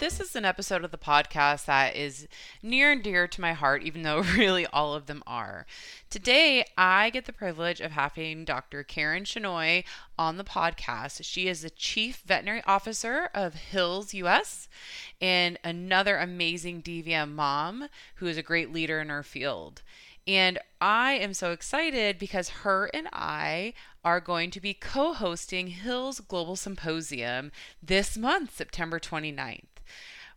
This 0.00 0.18
is 0.18 0.34
an 0.34 0.46
episode 0.46 0.82
of 0.82 0.90
the 0.92 0.96
podcast 0.96 1.66
that 1.66 1.94
is 1.94 2.26
near 2.62 2.90
and 2.90 3.02
dear 3.02 3.28
to 3.28 3.40
my 3.40 3.52
heart, 3.52 3.82
even 3.82 4.02
though 4.02 4.20
really 4.34 4.64
all 4.68 4.94
of 4.94 5.04
them 5.04 5.22
are. 5.26 5.66
Today, 6.08 6.64
I 6.78 7.10
get 7.10 7.26
the 7.26 7.34
privilege 7.34 7.82
of 7.82 7.90
having 7.90 8.46
Dr. 8.46 8.82
Karen 8.82 9.24
Shenoy 9.24 9.84
on 10.18 10.38
the 10.38 10.44
podcast. 10.44 11.22
She 11.22 11.48
is 11.48 11.60
the 11.60 11.68
Chief 11.68 12.22
Veterinary 12.24 12.62
Officer 12.66 13.28
of 13.34 13.54
Hills 13.54 14.14
US 14.14 14.68
and 15.20 15.58
another 15.62 16.16
amazing 16.16 16.80
DVM 16.80 17.34
mom 17.34 17.88
who 18.14 18.26
is 18.26 18.38
a 18.38 18.42
great 18.42 18.72
leader 18.72 19.00
in 19.00 19.10
her 19.10 19.22
field. 19.22 19.82
And 20.26 20.58
I 20.80 21.12
am 21.12 21.34
so 21.34 21.52
excited 21.52 22.18
because 22.18 22.48
her 22.48 22.88
and 22.94 23.06
I 23.12 23.74
are 24.02 24.20
going 24.20 24.50
to 24.52 24.60
be 24.60 24.72
co 24.72 25.12
hosting 25.12 25.66
Hills 25.66 26.20
Global 26.20 26.56
Symposium 26.56 27.52
this 27.82 28.16
month, 28.16 28.56
September 28.56 28.98
29th. 28.98 29.69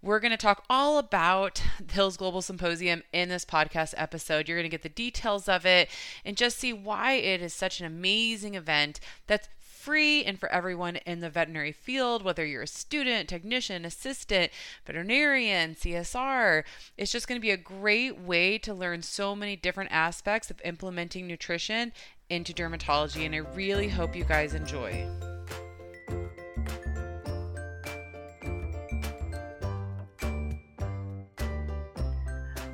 We're 0.03 0.19
going 0.19 0.31
to 0.31 0.37
talk 0.37 0.65
all 0.69 0.97
about 0.97 1.63
the 1.87 1.93
Hills 1.93 2.17
Global 2.17 2.41
Symposium 2.41 3.03
in 3.13 3.29
this 3.29 3.45
podcast 3.45 3.93
episode. 3.95 4.49
You're 4.49 4.57
going 4.57 4.69
to 4.69 4.69
get 4.69 4.83
the 4.83 4.89
details 4.89 5.47
of 5.47 5.65
it 5.65 5.89
and 6.25 6.35
just 6.35 6.59
see 6.59 6.73
why 6.73 7.13
it 7.13 7.41
is 7.41 7.53
such 7.53 7.79
an 7.79 7.85
amazing 7.85 8.55
event 8.55 8.99
that's 9.27 9.47
free 9.61 10.25
and 10.25 10.37
for 10.37 10.51
everyone 10.51 10.97
in 10.97 11.21
the 11.21 11.29
veterinary 11.29 11.71
field, 11.71 12.21
whether 12.21 12.45
you're 12.45 12.63
a 12.63 12.67
student, 12.67 13.29
technician, 13.29 13.85
assistant, 13.85 14.51
veterinarian, 14.85 15.73
CSR. 15.73 16.63
It's 16.97 17.11
just 17.11 17.29
going 17.29 17.39
to 17.39 17.41
be 17.41 17.51
a 17.51 17.57
great 17.57 18.19
way 18.19 18.57
to 18.57 18.73
learn 18.73 19.03
so 19.03 19.37
many 19.37 19.55
different 19.55 19.93
aspects 19.93 20.51
of 20.51 20.59
implementing 20.65 21.27
nutrition 21.27 21.93
into 22.29 22.51
dermatology, 22.51 23.25
and 23.25 23.33
I 23.33 23.39
really 23.55 23.87
hope 23.87 24.17
you 24.17 24.25
guys 24.25 24.53
enjoy. 24.53 25.07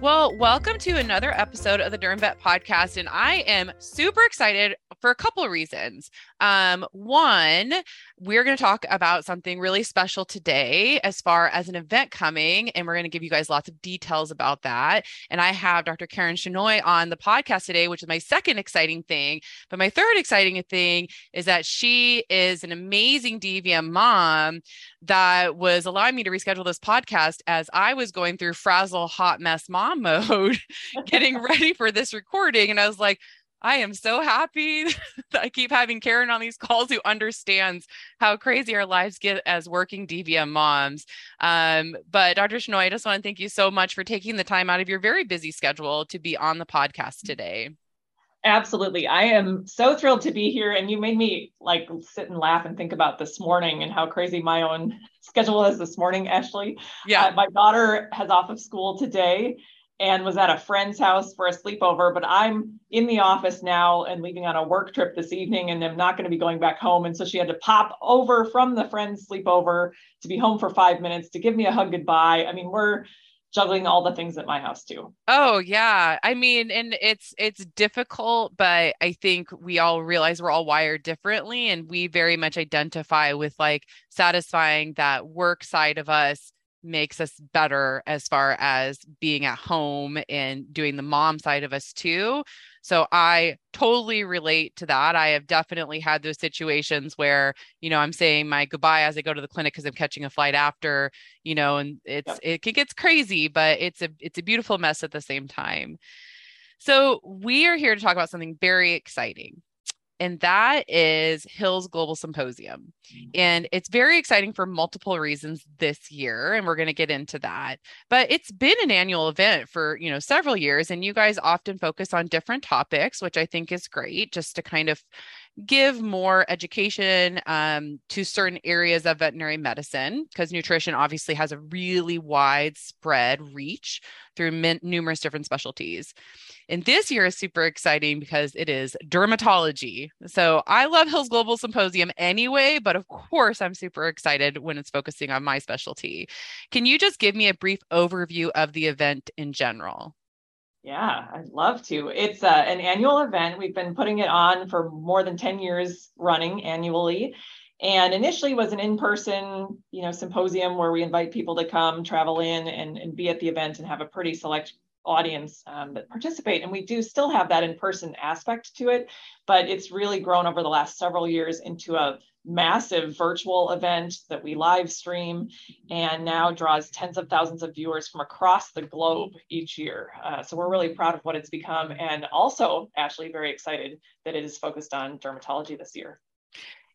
Well, 0.02 0.34
welcome 0.38 0.78
to 0.78 0.92
another 0.96 1.38
episode 1.38 1.82
of 1.82 1.92
the 1.92 1.98
Derm 1.98 2.20
Vet 2.20 2.40
podcast. 2.40 2.96
And 2.96 3.10
I 3.10 3.44
am 3.46 3.70
super 3.80 4.24
excited 4.24 4.78
for 5.02 5.10
a 5.10 5.16
couple 5.16 5.44
of 5.44 5.52
reasons. 5.52 6.10
Um, 6.40 6.86
one, 6.94 7.74
we're 8.18 8.46
going 8.46 8.56
to 8.56 8.64
talk 8.64 8.86
about 8.90 9.26
something 9.26 9.60
really 9.60 9.84
special 9.84 10.24
today 10.24 11.02
as 11.02 11.20
far 11.20 11.50
as 11.50 11.68
an 11.68 11.76
event 11.76 12.12
coming, 12.12 12.70
and 12.72 12.88
we're 12.88 12.96
going 12.96 13.04
to 13.04 13.10
give 13.10 13.24
you 13.24 13.30
guys 13.30 13.50
lots 13.50 13.68
of 13.68 13.82
details 13.82 14.32
about 14.32 14.62
that. 14.62 15.06
And 15.30 15.42
I 15.42 15.52
have 15.52 15.84
Dr. 15.84 16.08
Karen 16.08 16.36
Shenoy 16.36 16.82
on 16.86 17.10
the 17.10 17.18
podcast 17.18 17.66
today, 17.66 17.90
which 17.90 18.02
is 18.02 18.08
my 18.08 18.20
second 18.20 18.58
exciting 18.58 19.04
thing. 19.04 19.42
But 19.70 19.80
my 19.80 19.90
third 19.90 20.16
exciting 20.16 20.62
thing 20.64 21.10
is 21.34 21.46
that 21.46 21.66
she 21.66 22.24
is 22.30 22.64
an 22.64 22.72
amazing 22.72 23.40
DVM 23.40 23.92
mom 23.92 24.62
that 25.04 25.56
was 25.56 25.86
allowing 25.86 26.16
me 26.16 26.24
to 26.24 26.30
reschedule 26.30 26.66
this 26.66 26.80
podcast 26.80 27.42
as 27.48 27.70
I 27.74 27.94
was 27.94 28.12
going 28.12 28.38
through 28.38 28.54
frazzle 28.54 29.08
hot 29.08 29.40
mess 29.40 29.70
mom 29.70 30.02
mode, 30.04 30.60
getting 31.06 31.42
ready 31.42 31.74
for 31.74 31.92
this 31.92 32.14
recording. 32.14 32.70
And 32.70 32.80
I 32.80 32.88
was 32.88 33.00
like, 33.00 33.20
I 33.62 33.76
am 33.76 33.94
so 33.94 34.22
happy 34.22 34.86
that 35.32 35.42
I 35.42 35.50
keep 35.50 35.72
having 35.72 36.00
Karen 36.00 36.30
on 36.30 36.40
these 36.40 36.58
calls 36.58 36.90
who 36.90 37.02
understands 37.04 37.88
how 38.20 38.38
crazy 38.38 38.76
our 38.76 38.86
lives 38.86 39.20
get 39.20 39.42
as 39.46 39.68
working 39.68 40.08
DVM 40.08 40.50
moms. 40.50 41.06
Um, 41.42 41.98
but 42.10 42.38
Dr. 42.38 42.58
Shenoy, 42.58 42.78
I 42.78 42.90
just 42.90 43.06
want 43.06 43.22
to 43.22 43.28
thank 43.28 43.40
you 43.40 43.50
so 43.50 43.70
much 43.70 43.96
for 43.96 44.04
taking 44.04 44.38
the 44.38 44.44
time 44.44 44.70
out 44.70 44.80
of 44.80 44.88
your 44.88 45.00
very 45.00 45.26
busy 45.26 45.52
schedule 45.52 46.06
to 46.06 46.20
be 46.20 46.38
on 46.38 46.58
the 46.58 46.66
podcast 46.66 47.22
today. 47.26 47.72
Absolutely. 48.46 49.06
I 49.06 49.24
am 49.24 49.68
so 49.68 49.96
thrilled 49.96 50.22
to 50.22 50.32
be 50.32 50.52
here. 50.52 50.72
And 50.72 50.90
you 50.90 51.00
made 51.00 51.18
me 51.18 51.52
like 51.60 51.90
sit 52.02 52.30
and 52.30 52.40
laugh 52.40 52.66
and 52.66 52.78
think 52.78 52.94
about 52.94 53.18
this 53.18 53.40
morning 53.40 53.84
and 53.84 53.92
how 53.92 54.08
crazy 54.08 54.42
my 54.42 54.62
own 54.62 54.98
schedule 55.22 55.66
is 55.66 55.78
this 55.78 55.98
morning, 55.98 56.28
Ashley. 56.28 56.78
Yeah. 57.06 57.26
Uh, 57.26 57.32
my 57.34 57.48
daughter 57.48 58.10
has 58.14 58.30
off 58.30 58.50
of 58.50 58.60
school 58.60 58.98
today 58.98 59.58
and 60.00 60.24
was 60.24 60.38
at 60.38 60.50
a 60.50 60.58
friend's 60.58 60.98
house 60.98 61.34
for 61.34 61.48
a 61.48 61.52
sleepover. 61.52 62.14
But 62.14 62.24
I'm 62.26 62.80
in 62.90 63.08
the 63.08 63.20
office 63.20 63.62
now 63.62 64.06
and 64.06 64.22
leaving 64.22 64.46
on 64.46 64.56
a 64.56 64.66
work 64.66 64.94
trip 64.94 65.14
this 65.14 65.34
evening, 65.34 65.72
and 65.72 65.84
I'm 65.84 65.98
not 65.98 66.16
going 66.16 66.24
to 66.24 66.30
be 66.30 66.38
going 66.38 66.60
back 66.60 66.80
home. 66.80 67.04
And 67.04 67.16
so 67.16 67.26
she 67.26 67.38
had 67.38 67.50
to 67.50 67.56
pop 67.56 67.98
over 68.02 68.46
from 68.46 68.76
the 68.76 68.88
friend's 68.90 69.28
sleepover 69.28 69.92
to 70.22 70.28
be 70.30 70.38
home 70.38 70.58
for 70.58 70.70
five 70.70 71.02
minutes 71.02 71.30
to 71.32 71.40
give 71.40 71.56
me 71.56 71.66
a 71.66 71.72
hug 71.72 71.92
goodbye. 71.92 72.46
I 72.46 72.54
mean, 72.54 72.72
we're 72.72 73.04
juggling 73.54 73.88
all 73.88 74.04
the 74.04 74.16
things 74.16 74.38
at 74.38 74.46
my 74.46 74.60
house 74.60 74.84
too. 74.84 75.14
Oh 75.28 75.60
yeah. 75.60 76.20
I 76.24 76.34
mean, 76.34 76.72
and 76.72 76.96
it's 77.02 77.34
it's 77.38 77.66
difficult, 77.66 78.56
but 78.58 78.96
I 79.02 79.14
think 79.14 79.50
we 79.52 79.80
all 79.80 80.04
realize 80.04 80.42
we're 80.42 80.52
all 80.52 80.66
wired 80.66 81.04
differently 81.04 81.70
and 81.70 81.90
we 81.90 82.08
very 82.08 82.38
much 82.38 82.58
identify 82.58 83.34
with 83.34 83.56
like 83.58 83.84
satisfying 84.10 84.94
that 84.94 85.28
work 85.28 85.64
side 85.64 85.98
of 85.98 86.10
us 86.10 86.52
makes 86.84 87.20
us 87.20 87.34
better 87.54 88.02
as 88.08 88.28
far 88.28 88.56
as 88.60 89.00
being 89.20 89.46
at 89.46 89.58
home 89.58 90.18
and 90.30 90.72
doing 90.74 90.96
the 90.96 91.02
mom 91.02 91.40
side 91.40 91.64
of 91.64 91.74
us 91.74 91.94
too. 91.94 92.44
So 92.82 93.08
I 93.12 93.58
totally 93.74 94.24
relate 94.24 94.76
to 94.78 94.86
that. 94.86 95.16
I 95.16 95.30
have 95.30 95.48
definitely 95.48 96.00
had 96.00 96.24
those 96.24 96.40
situations 96.40 97.18
where, 97.18 97.54
you 97.82 97.90
know, 97.90 98.00
I'm 98.00 98.14
saying 98.14 98.48
my 98.48 98.66
goodbye 98.66 99.02
as 99.02 99.18
I 99.18 99.22
go 99.22 99.34
to 99.34 99.42
the 99.42 99.48
clinic 99.48 99.74
because 99.74 99.86
I'm 99.86 99.94
catching 99.94 100.26
a 100.26 100.30
flight 100.30 100.56
after, 100.56 101.12
you 101.44 101.56
know, 101.56 101.78
and 101.78 102.00
it's 102.06 102.40
yep. 102.44 102.60
it 102.66 102.74
gets 102.74 102.94
crazy, 102.94 103.48
but 103.48 103.80
it's 103.80 104.02
a 104.02 104.10
it's 104.20 104.40
a 104.40 104.44
beautiful 104.44 104.78
mess 104.78 105.04
at 105.04 105.12
the 105.12 105.22
same 105.22 105.48
time. 105.48 105.98
So 106.80 107.20
we 107.26 107.68
are 107.68 107.76
here 107.76 107.94
to 107.94 108.02
talk 108.02 108.14
about 108.14 108.30
something 108.30 108.58
very 108.60 108.94
exciting 108.94 109.62
and 110.20 110.40
that 110.42 110.84
is 110.90 111.46
Hills 111.50 111.88
Global 111.88 112.16
Symposium. 112.16 112.94
Mm. 113.14 113.30
And 113.34 113.70
it's 113.72 113.90
very 113.90 114.18
exciting 114.18 114.54
for 114.54 114.66
multiple 114.66 115.18
reasons 115.20 115.66
this 115.78 116.12
year, 116.12 116.54
and 116.54 116.66
we're 116.66 116.76
going 116.76 116.88
to 116.88 116.94
get 116.94 117.10
into 117.10 117.40
that. 117.40 117.78
But 118.10 118.32
it's 118.32 118.52
been 118.52 118.76
an 118.84 118.92
annual 118.92 119.30
event 119.30 119.70
for, 119.70 119.98
you 119.98 120.10
know, 120.10 120.20
several 120.20 120.58
years 120.58 120.92
and 120.92 121.04
you 121.04 121.14
guys 121.14 121.38
often 121.40 121.78
focus 121.78 122.14
on 122.14 122.28
different 122.28 122.64
topics, 122.64 123.22
which 123.22 123.38
I 123.38 123.46
think 123.46 123.72
is 123.72 123.88
great 123.88 124.34
just 124.34 124.56
to 124.56 124.62
kind 124.62 124.90
of 124.90 125.02
give 125.66 126.02
more 126.02 126.46
education 126.48 127.42
um, 127.46 128.00
to 128.10 128.24
certain 128.24 128.60
areas 128.64 129.06
of 129.06 129.20
veterinary 129.20 129.58
medicine 129.58 130.26
because 130.30 130.52
nutrition 130.52 130.94
obviously 130.94 131.36
has 131.36 131.52
a 131.52 131.60
really 131.60 132.18
widespread 132.18 133.42
reach 133.54 134.02
through 134.36 134.52
min- 134.52 134.80
numerous 134.82 135.20
different 135.20 135.46
specialties. 135.46 136.14
And 136.70 136.86
this 136.86 137.12
year 137.12 137.26
is 137.26 137.36
super 137.36 137.64
exciting 137.64 138.20
because 138.20 138.54
it 138.56 138.70
is 138.70 138.96
dermatology. 139.06 140.10
So 140.28 140.64
I 140.68 140.86
love 140.86 141.10
Hills 141.10 141.30
Global 141.30 141.58
Symposium 141.58 142.12
anyway, 142.18 142.80
but 142.82 142.96
of 142.96 143.08
course, 143.08 143.62
I'm 143.62 143.74
super 143.74 144.08
excited 144.08 144.60
when 144.60 144.78
it's 144.78 144.90
focusing 144.90 145.32
on 145.32 145.44
my 145.44 145.60
specialty. 145.60 146.30
Can 146.72 146.86
you 146.86 146.98
just 146.98 147.20
give 147.20 147.36
me 147.36 147.48
a 147.48 147.54
brief 147.54 147.80
overview 147.92 148.50
of 148.56 148.74
the 148.74 148.86
event 148.86 149.30
in 149.36 149.52
general? 149.52 150.16
Yeah, 150.84 151.26
I'd 151.34 151.50
love 151.50 151.84
to. 151.88 152.10
It's 152.10 152.42
uh, 152.42 152.48
an 152.48 152.80
annual 152.80 153.20
event. 153.20 153.58
We've 153.58 153.76
been 153.76 153.96
putting 153.96 154.20
it 154.20 154.30
on 154.30 154.70
for 154.70 154.90
more 154.90 155.24
than 155.24 155.36
10 155.36 155.60
years 155.60 156.10
running 156.18 156.64
annually. 156.64 157.36
And 157.82 158.14
initially 158.14 158.54
was 158.54 158.72
an 158.72 158.80
in-person, 158.80 159.78
you 159.92 160.02
know, 160.02 160.12
symposium 160.12 160.78
where 160.78 160.92
we 160.92 161.04
invite 161.04 161.32
people 161.32 161.56
to 161.58 161.66
come 161.66 162.04
travel 162.04 162.40
in 162.40 162.68
and, 162.68 162.98
and 162.98 163.16
be 163.16 163.30
at 163.30 163.40
the 163.40 163.48
event 163.48 163.80
and 163.80 163.88
have 163.88 164.02
a 164.02 164.06
pretty 164.06 164.34
select 164.34 164.74
audience 165.06 165.64
um, 165.68 165.94
that 165.94 166.10
participate. 166.10 166.62
And 166.62 166.72
we 166.72 166.86
do 166.86 167.02
still 167.02 167.30
have 167.30 167.50
that 167.50 167.64
in-person 167.64 168.16
aspect 168.22 168.76
to 168.78 168.90
it, 168.90 169.10
but 169.48 169.70
it's 169.70 169.92
really 169.92 170.20
grown 170.20 170.46
over 170.46 170.62
the 170.62 170.70
last 170.70 170.98
several 170.98 171.28
years 171.28 171.62
into 171.62 171.96
a 171.96 172.20
massive 172.50 173.16
virtual 173.16 173.72
event 173.72 174.16
that 174.30 174.44
we 174.44 174.56
live 174.56 174.92
stream 174.92 175.48
and 175.90 176.26
now 176.26 176.52
draws 176.52 176.90
tens 176.90 177.18
of 177.18 177.30
thousands 177.30 177.64
of 177.64 177.76
viewers 177.76 178.08
from 178.08 178.22
across 178.22 178.72
the 178.72 178.82
globe 178.82 179.32
each 179.50 179.78
year. 179.78 180.10
Uh, 180.24 180.42
so 180.42 180.58
we're 180.58 180.70
really 180.70 180.90
proud 180.90 181.16
of 181.16 181.22
what 181.22 181.36
it's 181.36 181.50
become. 181.50 181.92
And 181.92 182.26
also, 182.32 182.90
Ashley, 182.98 183.32
very 183.32 183.52
excited 183.52 184.00
that 184.26 184.36
it 184.36 184.44
is 184.44 184.58
focused 184.58 184.94
on 184.94 185.20
dermatology 185.20 185.78
this 185.78 185.96
year. 185.96 186.20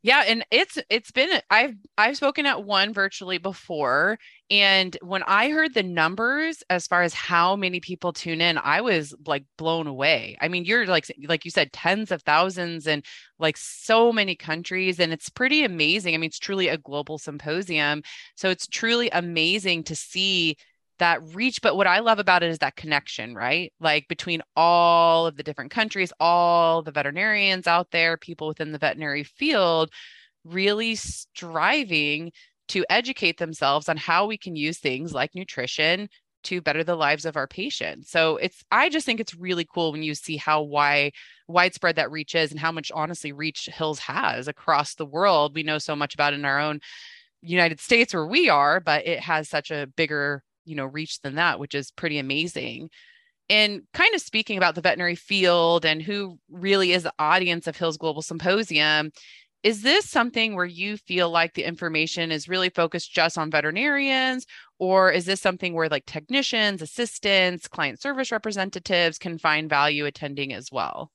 Yeah, 0.05 0.23
and 0.27 0.45
it's 0.51 0.77
it's 0.91 1.11
been 1.12 1.41
I've 1.51 1.77
I've 1.97 2.19
spoken 2.19 2.45
at 2.45 2.62
one 2.62 2.93
virtually 2.93 3.39
before 3.39 4.19
and 4.51 4.95
when 5.01 5.23
I 5.23 5.49
heard 5.49 5.73
the 5.73 5.83
numbers 5.83 6.62
as 6.69 6.87
far 6.87 7.01
as 7.03 7.15
how 7.15 7.56
many 7.56 7.81
people 7.81 8.12
tune 8.12 8.43
in, 8.43 8.59
I 8.59 8.83
was 8.83 9.15
like 9.27 9.45
blown 9.56 9.87
away. 9.87 10.37
I 10.43 10.49
mean, 10.49 10.67
you're 10.67 10.85
like 10.87 11.06
like 11.27 11.47
you 11.47 11.51
said 11.51 11.73
tens 11.73 12.11
of 12.12 12.21
thousands 12.23 12.87
and 12.87 13.03
like 13.39 13.56
so 13.56 14.12
many 14.12 14.37
countries 14.37 15.01
and 15.01 15.11
it's 15.11 15.31
pretty 15.31 15.65
amazing. 15.65 16.15
I 16.15 16.19
mean, 16.19 16.29
it's 16.29 16.39
truly 16.39 16.69
a 16.69 16.77
global 16.77 17.17
symposium. 17.17 18.03
So 18.37 18.51
it's 18.51 18.67
truly 18.67 19.09
amazing 19.11 19.85
to 19.85 19.97
see 19.97 20.56
that 20.99 21.20
reach 21.35 21.61
but 21.62 21.76
what 21.76 21.87
i 21.87 21.99
love 21.99 22.19
about 22.19 22.43
it 22.43 22.50
is 22.50 22.58
that 22.58 22.76
connection 22.76 23.35
right 23.35 23.73
like 23.81 24.06
between 24.08 24.43
all 24.56 25.26
of 25.26 25.37
the 25.37 25.43
different 25.43 25.70
countries 25.70 26.12
all 26.20 26.82
the 26.82 26.93
veterinarians 26.93 27.67
out 27.67 27.91
there 27.91 28.17
people 28.17 28.49
within 28.49 28.73
the 28.73 28.79
veterinary 28.79 29.25
field 29.25 29.91
really 30.44 30.94
striving 30.94 32.31
to 32.69 32.85
educate 32.88 33.38
themselves 33.38 33.88
on 33.88 33.96
how 33.96 34.26
we 34.26 34.38
can 34.38 34.56
use 34.56 34.79
things 34.79 35.12
like 35.12 35.35
nutrition 35.35 36.08
to 36.44 36.61
better 36.61 36.85
the 36.85 36.94
lives 36.94 37.25
of 37.25 37.37
our 37.37 37.46
patients. 37.46 38.11
So 38.11 38.37
it's 38.37 38.62
I 38.70 38.88
just 38.88 39.06
think 39.06 39.19
it's 39.19 39.35
really 39.35 39.67
cool 39.75 39.93
when 39.93 40.02
you 40.02 40.14
see 40.14 40.37
how 40.37 40.62
why 40.62 41.12
widespread 41.49 41.96
that 41.96 42.11
reach 42.11 42.35
is 42.35 42.50
and 42.50 42.61
how 42.61 42.70
much 42.70 42.93
honestly 42.94 43.32
reach 43.32 43.69
Hills 43.73 43.99
has 44.00 44.46
across 44.46 44.94
the 44.94 45.06
world. 45.06 45.55
We 45.55 45.62
know 45.62 45.79
so 45.79 45.96
much 45.96 46.14
about 46.14 46.35
in 46.35 46.44
our 46.44 46.61
own 46.61 46.81
United 47.43 47.81
States 47.81 48.14
where 48.14 48.26
we 48.26 48.49
are, 48.49 48.81
but 48.81 49.06
it 49.06 49.20
has 49.20 49.49
such 49.49 49.70
a 49.70 49.87
bigger, 49.96 50.43
you 50.65 50.75
know, 50.75 50.87
reach 50.87 51.21
than 51.21 51.37
that, 51.37 51.59
which 51.59 51.75
is 51.75 51.91
pretty 51.91 52.19
amazing. 52.19 52.91
And 53.51 53.83
kind 53.93 54.15
of 54.15 54.21
speaking 54.21 54.57
about 54.57 54.75
the 54.75 54.81
veterinary 54.81 55.17
field 55.17 55.85
and 55.85 56.01
who 56.01 56.39
really 56.51 56.93
is 56.93 57.03
the 57.03 57.13
audience 57.19 57.67
of 57.67 57.77
Hills 57.77 57.99
Global 57.99 58.23
Symposium, 58.23 59.11
is 59.63 59.83
this 59.83 60.09
something 60.09 60.55
where 60.55 60.65
you 60.67 60.97
feel 60.99 61.31
like 61.31 61.55
the 61.55 61.65
information 61.65 62.31
is 62.31 62.49
really 62.49 62.69
focused 62.69 63.13
just 63.13 63.39
on 63.39 63.51
veterinarians? 63.51 64.47
Or 64.79 65.11
is 65.11 65.25
this 65.25 65.41
something 65.41 65.73
where 65.73 65.89
like 65.89 66.05
technicians 66.05 66.83
assistants 66.83 67.67
client 67.69 68.01
service 68.01 68.31
representatives 68.31 69.19
can 69.19 69.39
find 69.39 69.69
value 69.69 70.05
attending 70.05 70.53
as 70.53 70.69
well? 70.71 71.11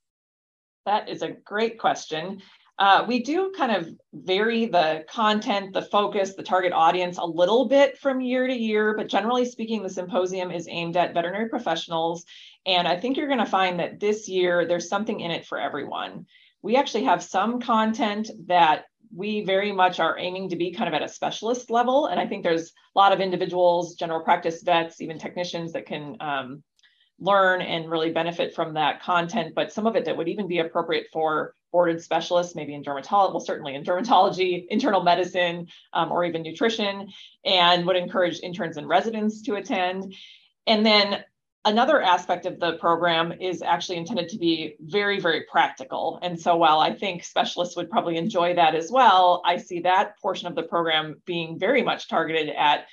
That 0.86 1.10
is 1.10 1.22
a 1.22 1.30
great 1.30 1.78
question 1.78 2.42
uh, 2.80 3.06
we 3.08 3.22
do 3.22 3.54
kind 3.56 3.72
of 3.72 3.90
vary 4.14 4.66
the 4.66 5.06
content, 5.10 5.74
the 5.74 5.84
focus, 5.84 6.36
the 6.36 6.44
target 6.44 6.74
audience 6.74 7.18
a 7.18 7.26
little 7.26 7.68
bit 7.68 7.98
from 7.98 8.22
year 8.22 8.48
to 8.48 8.54
year, 8.54 8.96
but 8.98 9.08
generally 9.08 9.46
speaking, 9.46 9.84
the 9.84 9.90
symposium 9.90 10.50
is 10.50 10.68
aimed 10.70 10.98
at 10.98 11.14
veterinary 11.14 11.50
professionals. 11.50 12.26
And 12.66 12.88
I 12.88 12.98
think 12.98 13.18
you're 13.18 13.28
going 13.28 13.40
to 13.40 13.46
find 13.46 13.80
that 13.80 14.00
this 14.00 14.28
year 14.28 14.66
there's 14.66 14.90
something 14.90 15.20
in 15.20 15.32
it 15.32 15.46
for 15.46 15.60
everyone 15.60 16.26
we 16.62 16.76
actually 16.76 17.04
have 17.06 17.24
some 17.24 17.60
content 17.60 18.30
that 18.48 18.86
we 19.16 19.44
very 19.44 19.72
much 19.72 20.00
are 20.00 20.20
aiming 20.20 20.50
to 20.50 20.56
be 20.56 20.72
kind 20.72 20.88
of 20.88 20.94
at 20.94 21.02
a 21.02 21.12
specialist 21.12 21.72
level. 21.72 22.08
And 22.08 22.20
I 22.20 22.28
think 22.28 22.44
there's 22.44 22.72
a 22.96 23.00
lot 23.00 23.12
of 23.12 23.22
individuals, 23.22 23.96
general 23.96 24.22
practice 24.22 24.62
vets, 24.62 25.02
even 25.02 25.18
technicians 25.18 25.74
that 25.74 25.86
can 25.86 26.18
um, 26.20 26.64
learn 27.20 27.62
and 27.62 27.90
really 27.90 28.12
benefit 28.12 28.54
from 28.54 28.74
that 28.76 29.02
content. 29.02 29.56
But 29.56 29.72
some 29.72 29.88
of 29.88 29.96
it 29.96 30.06
that 30.06 30.16
would 30.16 30.28
even 30.28 30.48
be 30.48 30.60
appropriate 30.60 31.08
for 31.12 31.56
boarded 31.72 32.02
specialists, 32.02 32.56
maybe 32.56 32.74
in 32.74 32.84
dermatology, 32.84 33.32
well, 33.32 33.40
certainly 33.40 33.76
in 33.76 33.84
dermatology, 33.84 34.66
internal 34.70 35.04
medicine, 35.04 35.68
um, 35.94 36.12
or 36.12 36.26
even 36.26 36.42
nutrition, 36.42 37.10
and 37.46 37.86
would 37.86 37.96
encourage 37.96 38.40
interns 38.42 38.78
and 38.78 38.88
residents 38.88 39.42
to 39.44 39.56
attend. 39.56 40.14
And 40.68 40.86
then 40.86 41.24
Another 41.66 42.02
aspect 42.02 42.46
of 42.46 42.58
the 42.60 42.78
program 42.78 43.34
is 43.34 43.62
actually 43.62 43.98
intended 43.98 44.30
to 44.30 44.38
be 44.38 44.76
very, 44.80 45.20
very 45.20 45.44
practical. 45.52 46.18
And 46.22 46.40
so 46.40 46.56
while 46.56 46.80
I 46.80 46.94
think 46.94 47.22
specialists 47.24 47.76
would 47.76 47.90
probably 47.90 48.16
enjoy 48.16 48.56
that 48.56 48.76
as 48.76 48.90
well, 48.90 49.42
I 49.46 49.58
see 49.58 49.82
that 49.82 50.18
portion 50.22 50.48
of 50.48 50.56
the 50.56 50.64
program 50.64 51.22
being 51.26 51.60
very 51.60 51.84
much 51.84 52.08
targeted 52.08 52.56
at 52.56 52.86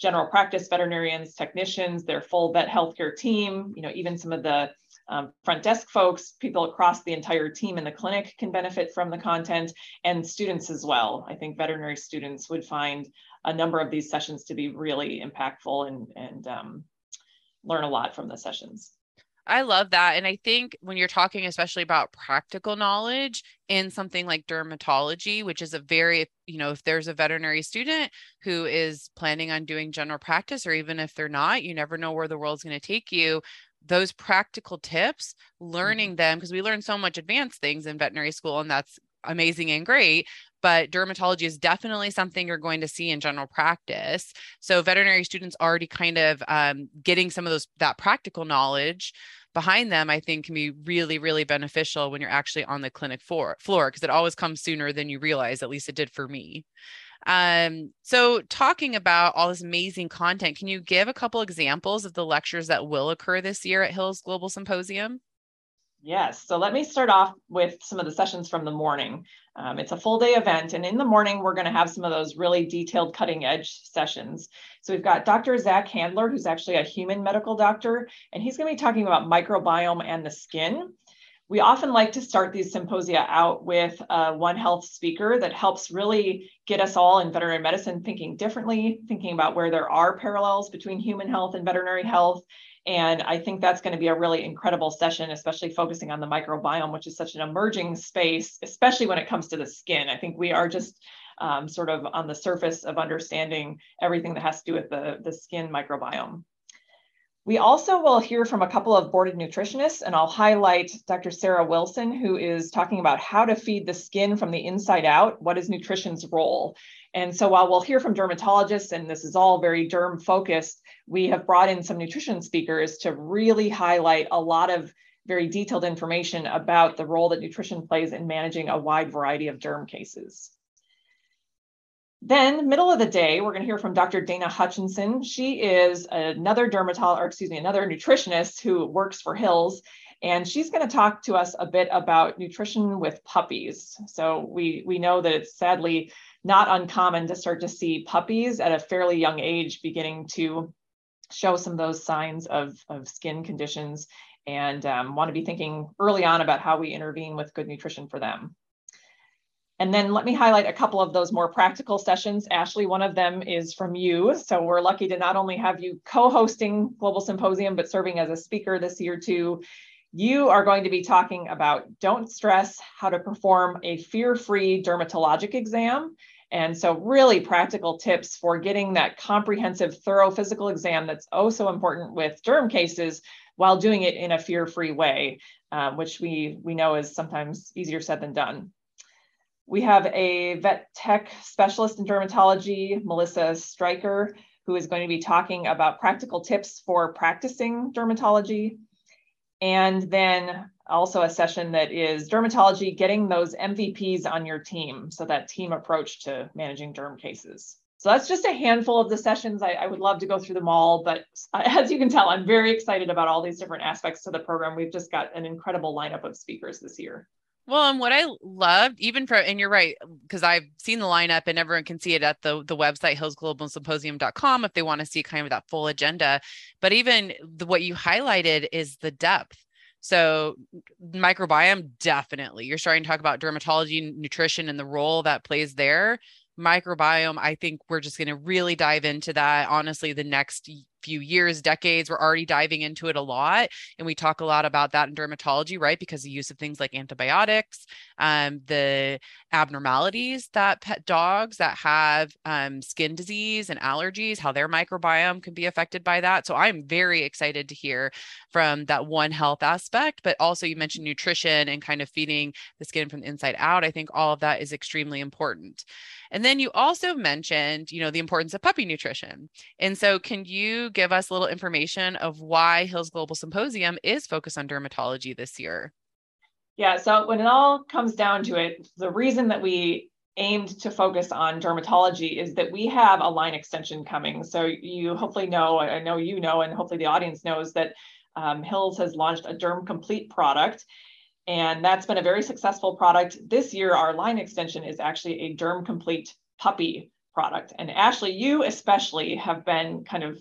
general 0.00 0.26
practice 0.26 0.68
veterinarians, 0.68 1.34
technicians, 1.34 2.04
their 2.04 2.22
full 2.22 2.50
vet 2.50 2.66
healthcare 2.66 3.14
team, 3.14 3.74
you 3.76 3.82
know, 3.82 3.92
even 3.94 4.16
some 4.16 4.32
of 4.32 4.42
the 4.42 4.70
um, 5.08 5.32
front 5.44 5.62
desk 5.62 5.88
folks, 5.90 6.34
people 6.40 6.64
across 6.64 7.02
the 7.02 7.12
entire 7.12 7.48
team 7.48 7.78
in 7.78 7.84
the 7.84 7.92
clinic 7.92 8.34
can 8.38 8.50
benefit 8.50 8.92
from 8.94 9.10
the 9.10 9.18
content, 9.18 9.72
and 10.04 10.26
students 10.26 10.70
as 10.70 10.84
well. 10.84 11.26
I 11.28 11.34
think 11.34 11.58
veterinary 11.58 11.96
students 11.96 12.48
would 12.48 12.64
find 12.64 13.08
a 13.44 13.52
number 13.52 13.80
of 13.80 13.90
these 13.90 14.10
sessions 14.10 14.44
to 14.44 14.54
be 14.54 14.68
really 14.68 15.22
impactful 15.24 15.88
and, 15.88 16.06
and 16.16 16.46
um, 16.46 16.84
learn 17.64 17.84
a 17.84 17.88
lot 17.88 18.14
from 18.14 18.28
the 18.28 18.36
sessions. 18.36 18.92
I 19.46 19.60
love 19.60 19.90
that. 19.90 20.16
And 20.16 20.26
I 20.26 20.38
think 20.42 20.76
when 20.80 20.96
you're 20.96 21.06
talking, 21.06 21.44
especially 21.44 21.82
about 21.82 22.12
practical 22.12 22.76
knowledge 22.76 23.42
in 23.68 23.90
something 23.90 24.26
like 24.26 24.46
dermatology, 24.46 25.44
which 25.44 25.60
is 25.60 25.74
a 25.74 25.80
very, 25.80 26.30
you 26.46 26.56
know, 26.56 26.70
if 26.70 26.82
there's 26.84 27.08
a 27.08 27.14
veterinary 27.14 27.60
student 27.60 28.10
who 28.42 28.64
is 28.64 29.10
planning 29.14 29.50
on 29.50 29.66
doing 29.66 29.92
general 29.92 30.18
practice, 30.18 30.66
or 30.66 30.72
even 30.72 30.98
if 30.98 31.12
they're 31.12 31.28
not, 31.28 31.62
you 31.62 31.74
never 31.74 31.98
know 31.98 32.12
where 32.12 32.28
the 32.28 32.38
world's 32.38 32.62
going 32.62 32.78
to 32.78 32.86
take 32.86 33.12
you. 33.12 33.42
Those 33.86 34.12
practical 34.12 34.78
tips, 34.78 35.34
learning 35.60 36.10
mm-hmm. 36.10 36.16
them, 36.16 36.38
because 36.38 36.52
we 36.52 36.62
learn 36.62 36.82
so 36.82 36.96
much 36.96 37.18
advanced 37.18 37.60
things 37.60 37.86
in 37.86 37.98
veterinary 37.98 38.32
school, 38.32 38.60
and 38.60 38.70
that's 38.70 38.98
amazing 39.26 39.70
and 39.70 39.86
great 39.86 40.26
but 40.64 40.90
dermatology 40.90 41.42
is 41.42 41.58
definitely 41.58 42.10
something 42.10 42.48
you're 42.48 42.56
going 42.56 42.80
to 42.80 42.88
see 42.88 43.10
in 43.10 43.20
general 43.20 43.46
practice. 43.46 44.32
So 44.60 44.80
veterinary 44.80 45.22
students 45.22 45.54
already 45.60 45.86
kind 45.86 46.16
of 46.16 46.42
um, 46.48 46.88
getting 47.02 47.30
some 47.30 47.46
of 47.46 47.50
those 47.50 47.68
that 47.80 47.98
practical 47.98 48.46
knowledge 48.46 49.12
behind 49.52 49.92
them, 49.92 50.08
I 50.08 50.20
think 50.20 50.46
can 50.46 50.54
be 50.54 50.70
really, 50.70 51.18
really 51.18 51.44
beneficial 51.44 52.10
when 52.10 52.22
you're 52.22 52.30
actually 52.30 52.64
on 52.64 52.80
the 52.80 52.88
clinic 52.88 53.20
floor 53.20 53.58
floor 53.60 53.90
because 53.90 54.02
it 54.02 54.08
always 54.08 54.34
comes 54.34 54.62
sooner 54.62 54.90
than 54.90 55.10
you 55.10 55.18
realize. 55.18 55.62
At 55.62 55.68
least 55.68 55.90
it 55.90 55.96
did 55.96 56.10
for 56.10 56.26
me. 56.26 56.64
Um, 57.26 57.92
so 58.02 58.42
talking 58.42 58.94
about 58.94 59.34
all 59.36 59.48
this 59.48 59.62
amazing 59.62 60.08
content, 60.08 60.58
can 60.58 60.68
you 60.68 60.80
give 60.80 61.08
a 61.08 61.14
couple 61.14 61.40
examples 61.40 62.04
of 62.04 62.14
the 62.14 62.24
lectures 62.24 62.66
that 62.68 62.86
will 62.86 63.10
occur 63.10 63.40
this 63.40 63.64
year 63.64 63.82
at 63.82 63.92
Hills 63.92 64.20
Global 64.20 64.48
Symposium? 64.48 65.20
Yes. 66.02 66.46
So 66.46 66.58
let 66.58 66.74
me 66.74 66.84
start 66.84 67.08
off 67.08 67.32
with 67.48 67.76
some 67.82 67.98
of 67.98 68.04
the 68.04 68.12
sessions 68.12 68.50
from 68.50 68.66
the 68.66 68.70
morning. 68.70 69.24
Um, 69.56 69.78
it's 69.78 69.92
a 69.92 69.96
full 69.96 70.18
day 70.18 70.32
event, 70.32 70.74
and 70.74 70.84
in 70.84 70.98
the 70.98 71.04
morning, 71.04 71.38
we're 71.38 71.54
going 71.54 71.64
to 71.64 71.70
have 71.70 71.88
some 71.88 72.04
of 72.04 72.10
those 72.10 72.36
really 72.36 72.66
detailed 72.66 73.16
cutting 73.16 73.46
edge 73.46 73.80
sessions. 73.84 74.48
So 74.82 74.92
we've 74.92 75.02
got 75.02 75.24
Dr. 75.24 75.56
Zach 75.56 75.88
Handler, 75.88 76.28
who's 76.28 76.44
actually 76.44 76.76
a 76.76 76.82
human 76.82 77.22
medical 77.22 77.56
doctor, 77.56 78.08
and 78.32 78.42
he's 78.42 78.58
going 78.58 78.68
to 78.68 78.74
be 78.74 78.84
talking 78.84 79.06
about 79.06 79.30
microbiome 79.30 80.04
and 80.04 80.26
the 80.26 80.30
skin. 80.30 80.92
We 81.48 81.60
often 81.60 81.92
like 81.92 82.12
to 82.12 82.22
start 82.22 82.52
these 82.52 82.72
symposia 82.72 83.26
out 83.28 83.64
with 83.64 84.00
a 84.08 84.34
One 84.36 84.56
Health 84.56 84.86
speaker 84.86 85.38
that 85.38 85.52
helps 85.52 85.90
really 85.90 86.50
get 86.66 86.80
us 86.80 86.96
all 86.96 87.18
in 87.20 87.32
veterinary 87.32 87.62
medicine 87.62 88.02
thinking 88.02 88.36
differently, 88.36 89.00
thinking 89.08 89.34
about 89.34 89.54
where 89.54 89.70
there 89.70 89.90
are 89.90 90.18
parallels 90.18 90.70
between 90.70 90.98
human 90.98 91.28
health 91.28 91.54
and 91.54 91.64
veterinary 91.64 92.02
health, 92.02 92.42
and 92.86 93.22
I 93.22 93.38
think 93.38 93.60
that's 93.60 93.80
going 93.80 93.92
to 93.92 93.98
be 93.98 94.08
a 94.08 94.18
really 94.18 94.44
incredible 94.44 94.90
session, 94.90 95.30
especially 95.30 95.70
focusing 95.70 96.10
on 96.10 96.20
the 96.20 96.26
microbiome, 96.26 96.92
which 96.92 97.06
is 97.06 97.16
such 97.16 97.34
an 97.34 97.40
emerging 97.40 97.96
space, 97.96 98.58
especially 98.62 99.06
when 99.06 99.18
it 99.18 99.28
comes 99.28 99.48
to 99.48 99.56
the 99.56 99.66
skin. 99.66 100.08
I 100.08 100.18
think 100.18 100.36
we 100.36 100.52
are 100.52 100.68
just 100.68 101.02
um, 101.38 101.68
sort 101.68 101.88
of 101.88 102.06
on 102.12 102.26
the 102.26 102.34
surface 102.34 102.84
of 102.84 102.98
understanding 102.98 103.78
everything 104.02 104.34
that 104.34 104.42
has 104.42 104.62
to 104.62 104.72
do 104.72 104.74
with 104.74 104.90
the, 104.90 105.18
the 105.22 105.32
skin 105.32 105.68
microbiome. 105.68 106.44
We 107.46 107.58
also 107.58 108.00
will 108.00 108.20
hear 108.20 108.46
from 108.46 108.62
a 108.62 108.70
couple 108.70 108.96
of 108.96 109.12
boarded 109.12 109.34
nutritionists, 109.34 110.00
and 110.00 110.16
I'll 110.16 110.26
highlight 110.26 110.90
Dr. 111.06 111.30
Sarah 111.30 111.66
Wilson, 111.66 112.10
who 112.10 112.38
is 112.38 112.70
talking 112.70 113.00
about 113.00 113.20
how 113.20 113.44
to 113.44 113.54
feed 113.54 113.86
the 113.86 113.92
skin 113.92 114.38
from 114.38 114.50
the 114.50 114.64
inside 114.64 115.04
out. 115.04 115.42
What 115.42 115.58
is 115.58 115.68
nutrition's 115.68 116.24
role? 116.32 116.74
And 117.12 117.36
so 117.36 117.48
while 117.48 117.68
we'll 117.68 117.82
hear 117.82 118.00
from 118.00 118.14
dermatologists, 118.14 118.92
and 118.92 119.10
this 119.10 119.24
is 119.24 119.36
all 119.36 119.60
very 119.60 119.86
derm 119.90 120.22
focused, 120.22 120.80
we 121.06 121.28
have 121.28 121.46
brought 121.46 121.68
in 121.68 121.82
some 121.82 121.98
nutrition 121.98 122.40
speakers 122.40 122.96
to 122.98 123.14
really 123.14 123.68
highlight 123.68 124.28
a 124.30 124.40
lot 124.40 124.70
of 124.70 124.94
very 125.26 125.46
detailed 125.46 125.84
information 125.84 126.46
about 126.46 126.96
the 126.96 127.06
role 127.06 127.28
that 127.28 127.40
nutrition 127.40 127.86
plays 127.86 128.14
in 128.14 128.26
managing 128.26 128.70
a 128.70 128.78
wide 128.78 129.12
variety 129.12 129.48
of 129.48 129.58
derm 129.58 129.86
cases. 129.86 130.50
Then, 132.26 132.70
middle 132.70 132.90
of 132.90 132.98
the 132.98 133.04
day, 133.04 133.42
we're 133.42 133.52
going 133.52 133.60
to 133.60 133.66
hear 133.66 133.76
from 133.76 133.92
Dr. 133.92 134.22
Dana 134.22 134.48
Hutchinson. 134.48 135.22
She 135.22 135.60
is 135.60 136.08
another 136.10 136.66
dermatologist, 136.70 137.22
or 137.22 137.26
excuse 137.26 137.50
me, 137.50 137.58
another 137.58 137.86
nutritionist 137.86 138.62
who 138.62 138.86
works 138.86 139.20
for 139.20 139.34
Hills, 139.34 139.82
and 140.22 140.48
she's 140.48 140.70
going 140.70 140.88
to 140.88 140.96
talk 140.96 141.24
to 141.24 141.34
us 141.34 141.54
a 141.58 141.66
bit 141.66 141.88
about 141.92 142.38
nutrition 142.38 142.98
with 142.98 143.22
puppies. 143.24 143.94
So 144.06 144.46
we 144.48 144.82
we 144.86 144.98
know 144.98 145.20
that 145.20 145.34
it's 145.34 145.58
sadly 145.58 146.12
not 146.42 146.80
uncommon 146.80 147.26
to 147.26 147.36
start 147.36 147.60
to 147.60 147.68
see 147.68 148.04
puppies 148.04 148.58
at 148.58 148.72
a 148.72 148.78
fairly 148.78 149.18
young 149.18 149.38
age 149.38 149.82
beginning 149.82 150.28
to 150.32 150.72
show 151.30 151.56
some 151.56 151.72
of 151.74 151.78
those 151.78 152.06
signs 152.06 152.46
of, 152.46 152.82
of 152.88 153.06
skin 153.06 153.44
conditions 153.44 154.06
and 154.46 154.86
um, 154.86 155.14
want 155.14 155.28
to 155.28 155.34
be 155.34 155.44
thinking 155.44 155.90
early 156.00 156.24
on 156.24 156.40
about 156.40 156.60
how 156.60 156.78
we 156.78 156.94
intervene 156.94 157.36
with 157.36 157.52
good 157.52 157.68
nutrition 157.68 158.08
for 158.08 158.18
them. 158.18 158.54
And 159.78 159.92
then 159.92 160.12
let 160.12 160.24
me 160.24 160.34
highlight 160.34 160.66
a 160.66 160.72
couple 160.72 161.00
of 161.00 161.12
those 161.12 161.32
more 161.32 161.52
practical 161.52 161.98
sessions. 161.98 162.46
Ashley, 162.50 162.86
one 162.86 163.02
of 163.02 163.14
them 163.14 163.42
is 163.42 163.74
from 163.74 163.94
you. 163.94 164.34
So 164.34 164.62
we're 164.62 164.80
lucky 164.80 165.08
to 165.08 165.18
not 165.18 165.36
only 165.36 165.56
have 165.56 165.82
you 165.82 166.00
co-hosting 166.04 166.94
Global 166.98 167.20
Symposium, 167.20 167.74
but 167.74 167.90
serving 167.90 168.18
as 168.18 168.30
a 168.30 168.36
speaker 168.36 168.78
this 168.78 169.00
year 169.00 169.18
too. 169.18 169.62
You 170.12 170.48
are 170.48 170.64
going 170.64 170.84
to 170.84 170.90
be 170.90 171.02
talking 171.02 171.48
about 171.48 171.86
don't 171.98 172.30
stress 172.30 172.78
how 172.98 173.10
to 173.10 173.18
perform 173.18 173.80
a 173.82 173.96
fear-free 173.96 174.84
dermatologic 174.84 175.54
exam 175.54 176.14
and 176.54 176.78
so, 176.78 176.96
really 176.96 177.40
practical 177.40 177.98
tips 177.98 178.36
for 178.36 178.58
getting 178.58 178.92
that 178.92 179.16
comprehensive, 179.16 179.98
thorough 180.02 180.30
physical 180.30 180.68
exam 180.68 181.08
that's 181.08 181.26
oh 181.32 181.50
so 181.50 181.68
important 181.68 182.14
with 182.14 182.40
derm 182.44 182.70
cases 182.70 183.22
while 183.56 183.76
doing 183.76 184.02
it 184.02 184.14
in 184.14 184.30
a 184.30 184.38
fear 184.38 184.64
free 184.68 184.92
way, 184.92 185.40
um, 185.72 185.96
which 185.96 186.20
we, 186.20 186.56
we 186.62 186.76
know 186.76 186.94
is 186.94 187.12
sometimes 187.12 187.72
easier 187.74 188.00
said 188.00 188.20
than 188.20 188.32
done. 188.32 188.70
We 189.66 189.82
have 189.82 190.06
a 190.06 190.54
vet 190.60 190.88
tech 190.94 191.32
specialist 191.42 191.98
in 191.98 192.04
dermatology, 192.04 193.02
Melissa 193.04 193.54
Stryker, 193.54 194.36
who 194.66 194.76
is 194.76 194.86
going 194.86 195.02
to 195.02 195.08
be 195.08 195.18
talking 195.18 195.66
about 195.66 196.00
practical 196.00 196.40
tips 196.40 196.82
for 196.84 197.12
practicing 197.12 197.92
dermatology. 197.92 198.78
And 199.60 200.10
then 200.10 200.70
also 200.86 201.22
a 201.22 201.30
session 201.30 201.72
that 201.72 201.92
is 201.92 202.28
dermatology, 202.28 202.96
getting 202.96 203.28
those 203.28 203.54
MVPs 203.54 204.30
on 204.30 204.44
your 204.44 204.58
team. 204.58 205.10
So 205.10 205.24
that 205.24 205.48
team 205.48 205.72
approach 205.72 206.24
to 206.24 206.50
managing 206.54 206.92
derm 206.92 207.18
cases. 207.18 207.76
So 207.96 208.10
that's 208.10 208.28
just 208.28 208.44
a 208.44 208.52
handful 208.52 209.00
of 209.00 209.08
the 209.08 209.16
sessions. 209.16 209.62
I, 209.62 209.70
I, 209.70 209.86
would 209.86 210.00
love 210.00 210.18
to 210.18 210.26
go 210.26 210.38
through 210.38 210.56
them 210.56 210.68
all, 210.68 211.02
but 211.04 211.24
as 211.54 211.90
you 211.90 211.98
can 211.98 212.10
tell, 212.10 212.28
I'm 212.28 212.46
very 212.46 212.70
excited 212.70 213.08
about 213.08 213.28
all 213.28 213.40
these 213.40 213.58
different 213.58 213.84
aspects 213.84 214.24
to 214.24 214.30
the 214.30 214.40
program. 214.40 214.76
We've 214.76 214.92
just 214.92 215.10
got 215.10 215.34
an 215.34 215.46
incredible 215.46 215.96
lineup 215.96 216.24
of 216.24 216.36
speakers 216.36 216.80
this 216.80 216.98
year. 216.98 217.26
Well, 217.66 217.90
and 217.90 217.98
what 217.98 218.12
I 218.12 218.26
loved, 218.42 219.00
even 219.00 219.26
for, 219.26 219.36
and 219.36 219.58
you're 219.58 219.70
right, 219.70 219.96
because 220.22 220.42
I've 220.42 220.64
seen 220.76 220.98
the 220.98 221.06
lineup 221.06 221.42
and 221.46 221.58
everyone 221.58 221.84
can 221.84 221.98
see 221.98 222.12
it 222.12 222.22
at 222.22 222.42
the, 222.42 222.62
the 222.62 222.76
website, 222.76 223.16
hillsglobalsymposium.com, 223.16 224.64
if 224.66 224.74
they 224.74 224.82
want 224.82 225.00
to 225.00 225.06
see 225.06 225.22
kind 225.22 225.46
of 225.46 225.50
that 225.50 225.68
full 225.70 225.86
agenda. 225.86 226.40
But 226.82 226.92
even 226.92 227.32
the, 227.42 227.64
what 227.64 227.82
you 227.82 227.94
highlighted 227.94 228.68
is 228.70 228.98
the 228.98 229.10
depth. 229.10 229.56
So, 230.00 230.56
microbiome, 231.02 231.92
definitely. 232.00 232.66
You're 232.66 232.76
starting 232.76 233.02
to 233.04 233.08
talk 233.08 233.20
about 233.20 233.40
dermatology, 233.40 234.14
nutrition, 234.14 234.68
and 234.68 234.78
the 234.78 234.84
role 234.84 235.22
that 235.22 235.44
plays 235.44 235.74
there 235.74 236.18
microbiome 236.56 237.36
i 237.38 237.56
think 237.56 237.80
we're 237.88 237.98
just 237.98 238.16
going 238.16 238.28
to 238.28 238.36
really 238.36 238.76
dive 238.76 239.04
into 239.04 239.32
that 239.32 239.68
honestly 239.68 240.12
the 240.12 240.22
next 240.22 240.70
few 241.04 241.20
years, 241.20 241.62
decades. 241.62 242.08
We're 242.08 242.20
already 242.20 242.46
diving 242.46 242.80
into 242.80 243.08
it 243.08 243.16
a 243.16 243.20
lot. 243.20 243.68
And 243.98 244.06
we 244.06 244.14
talk 244.14 244.40
a 244.40 244.44
lot 244.44 244.64
about 244.64 244.92
that 244.92 245.08
in 245.08 245.14
dermatology, 245.14 245.78
right? 245.80 245.98
Because 245.98 246.22
the 246.22 246.30
use 246.30 246.50
of 246.50 246.58
things 246.58 246.80
like 246.80 246.94
antibiotics, 246.94 247.86
um, 248.18 248.60
the 248.66 249.18
abnormalities 249.52 250.48
that 250.52 250.80
pet 250.80 251.04
dogs 251.06 251.58
that 251.58 251.76
have 251.76 252.32
um, 252.44 252.82
skin 252.82 253.14
disease 253.14 253.70
and 253.70 253.80
allergies, 253.80 254.38
how 254.38 254.52
their 254.52 254.68
microbiome 254.68 255.42
can 255.42 255.54
be 255.54 255.66
affected 255.66 256.02
by 256.02 256.20
that. 256.20 256.46
So 256.46 256.54
I'm 256.54 256.86
very 256.86 257.22
excited 257.22 257.68
to 257.68 257.74
hear 257.74 258.10
from 258.50 258.86
that 258.86 259.06
one 259.06 259.30
health 259.30 259.62
aspect, 259.62 260.20
but 260.24 260.36
also 260.40 260.66
you 260.66 260.76
mentioned 260.76 261.04
nutrition 261.04 261.68
and 261.68 261.82
kind 261.82 262.00
of 262.00 262.08
feeding 262.08 262.52
the 262.78 262.84
skin 262.84 263.08
from 263.08 263.20
the 263.20 263.28
inside 263.28 263.56
out. 263.58 263.84
I 263.84 263.90
think 263.90 264.08
all 264.12 264.32
of 264.32 264.40
that 264.40 264.60
is 264.60 264.72
extremely 264.72 265.20
important. 265.20 265.84
And 266.30 266.44
then 266.44 266.58
you 266.58 266.70
also 266.72 267.14
mentioned, 267.14 267.92
you 267.92 268.00
know, 268.00 268.10
the 268.10 268.18
importance 268.18 268.54
of 268.54 268.62
puppy 268.62 268.84
nutrition. 268.84 269.48
And 269.78 269.96
so 269.96 270.18
can 270.18 270.44
you 270.44 270.90
give 270.94 271.12
us 271.12 271.28
a 271.28 271.32
little 271.32 271.48
information 271.48 272.16
of 272.16 272.40
why 272.40 272.86
Hills 272.86 273.10
Global 273.10 273.34
Symposium 273.34 273.98
is 274.02 274.26
focused 274.26 274.56
on 274.56 274.68
dermatology 274.68 275.36
this 275.36 275.58
year? 275.58 275.92
Yeah, 276.76 276.96
so 276.96 277.26
when 277.26 277.40
it 277.40 277.46
all 277.46 277.84
comes 277.84 278.14
down 278.14 278.42
to 278.44 278.56
it, 278.56 278.88
the 278.96 279.10
reason 279.10 279.48
that 279.48 279.62
we 279.62 280.10
aimed 280.36 280.80
to 280.80 280.90
focus 280.90 281.30
on 281.30 281.60
dermatology 281.60 282.38
is 282.40 282.54
that 282.54 282.72
we 282.72 282.86
have 282.86 283.20
a 283.20 283.28
line 283.28 283.54
extension 283.54 284.04
coming. 284.04 284.42
So 284.42 284.64
you 284.64 285.14
hopefully 285.14 285.46
know, 285.46 285.78
I 285.78 286.02
know 286.02 286.16
you 286.16 286.40
know, 286.40 286.62
and 286.62 286.74
hopefully 286.74 286.98
the 286.98 287.06
audience 287.06 287.44
knows 287.44 287.72
that 287.74 287.92
um, 288.34 288.62
Hills 288.62 288.98
has 288.98 289.14
launched 289.14 289.46
a 289.46 289.54
Derm 289.54 289.86
Complete 289.86 290.30
product. 290.30 290.84
And 291.46 291.84
that's 291.84 292.06
been 292.06 292.18
a 292.18 292.22
very 292.22 292.42
successful 292.42 292.96
product. 292.96 293.36
This 293.48 293.74
year, 293.74 293.94
our 293.94 294.14
line 294.14 294.38
extension 294.38 294.82
is 294.82 294.98
actually 294.98 295.40
a 295.40 295.56
Derm 295.56 295.84
Complete 295.86 296.34
puppy 296.58 297.12
product. 297.32 297.72
And 297.78 297.90
Ashley, 297.90 298.32
you 298.32 298.64
especially 298.64 299.36
have 299.36 299.64
been 299.64 300.04
kind 300.04 300.24
of 300.24 300.38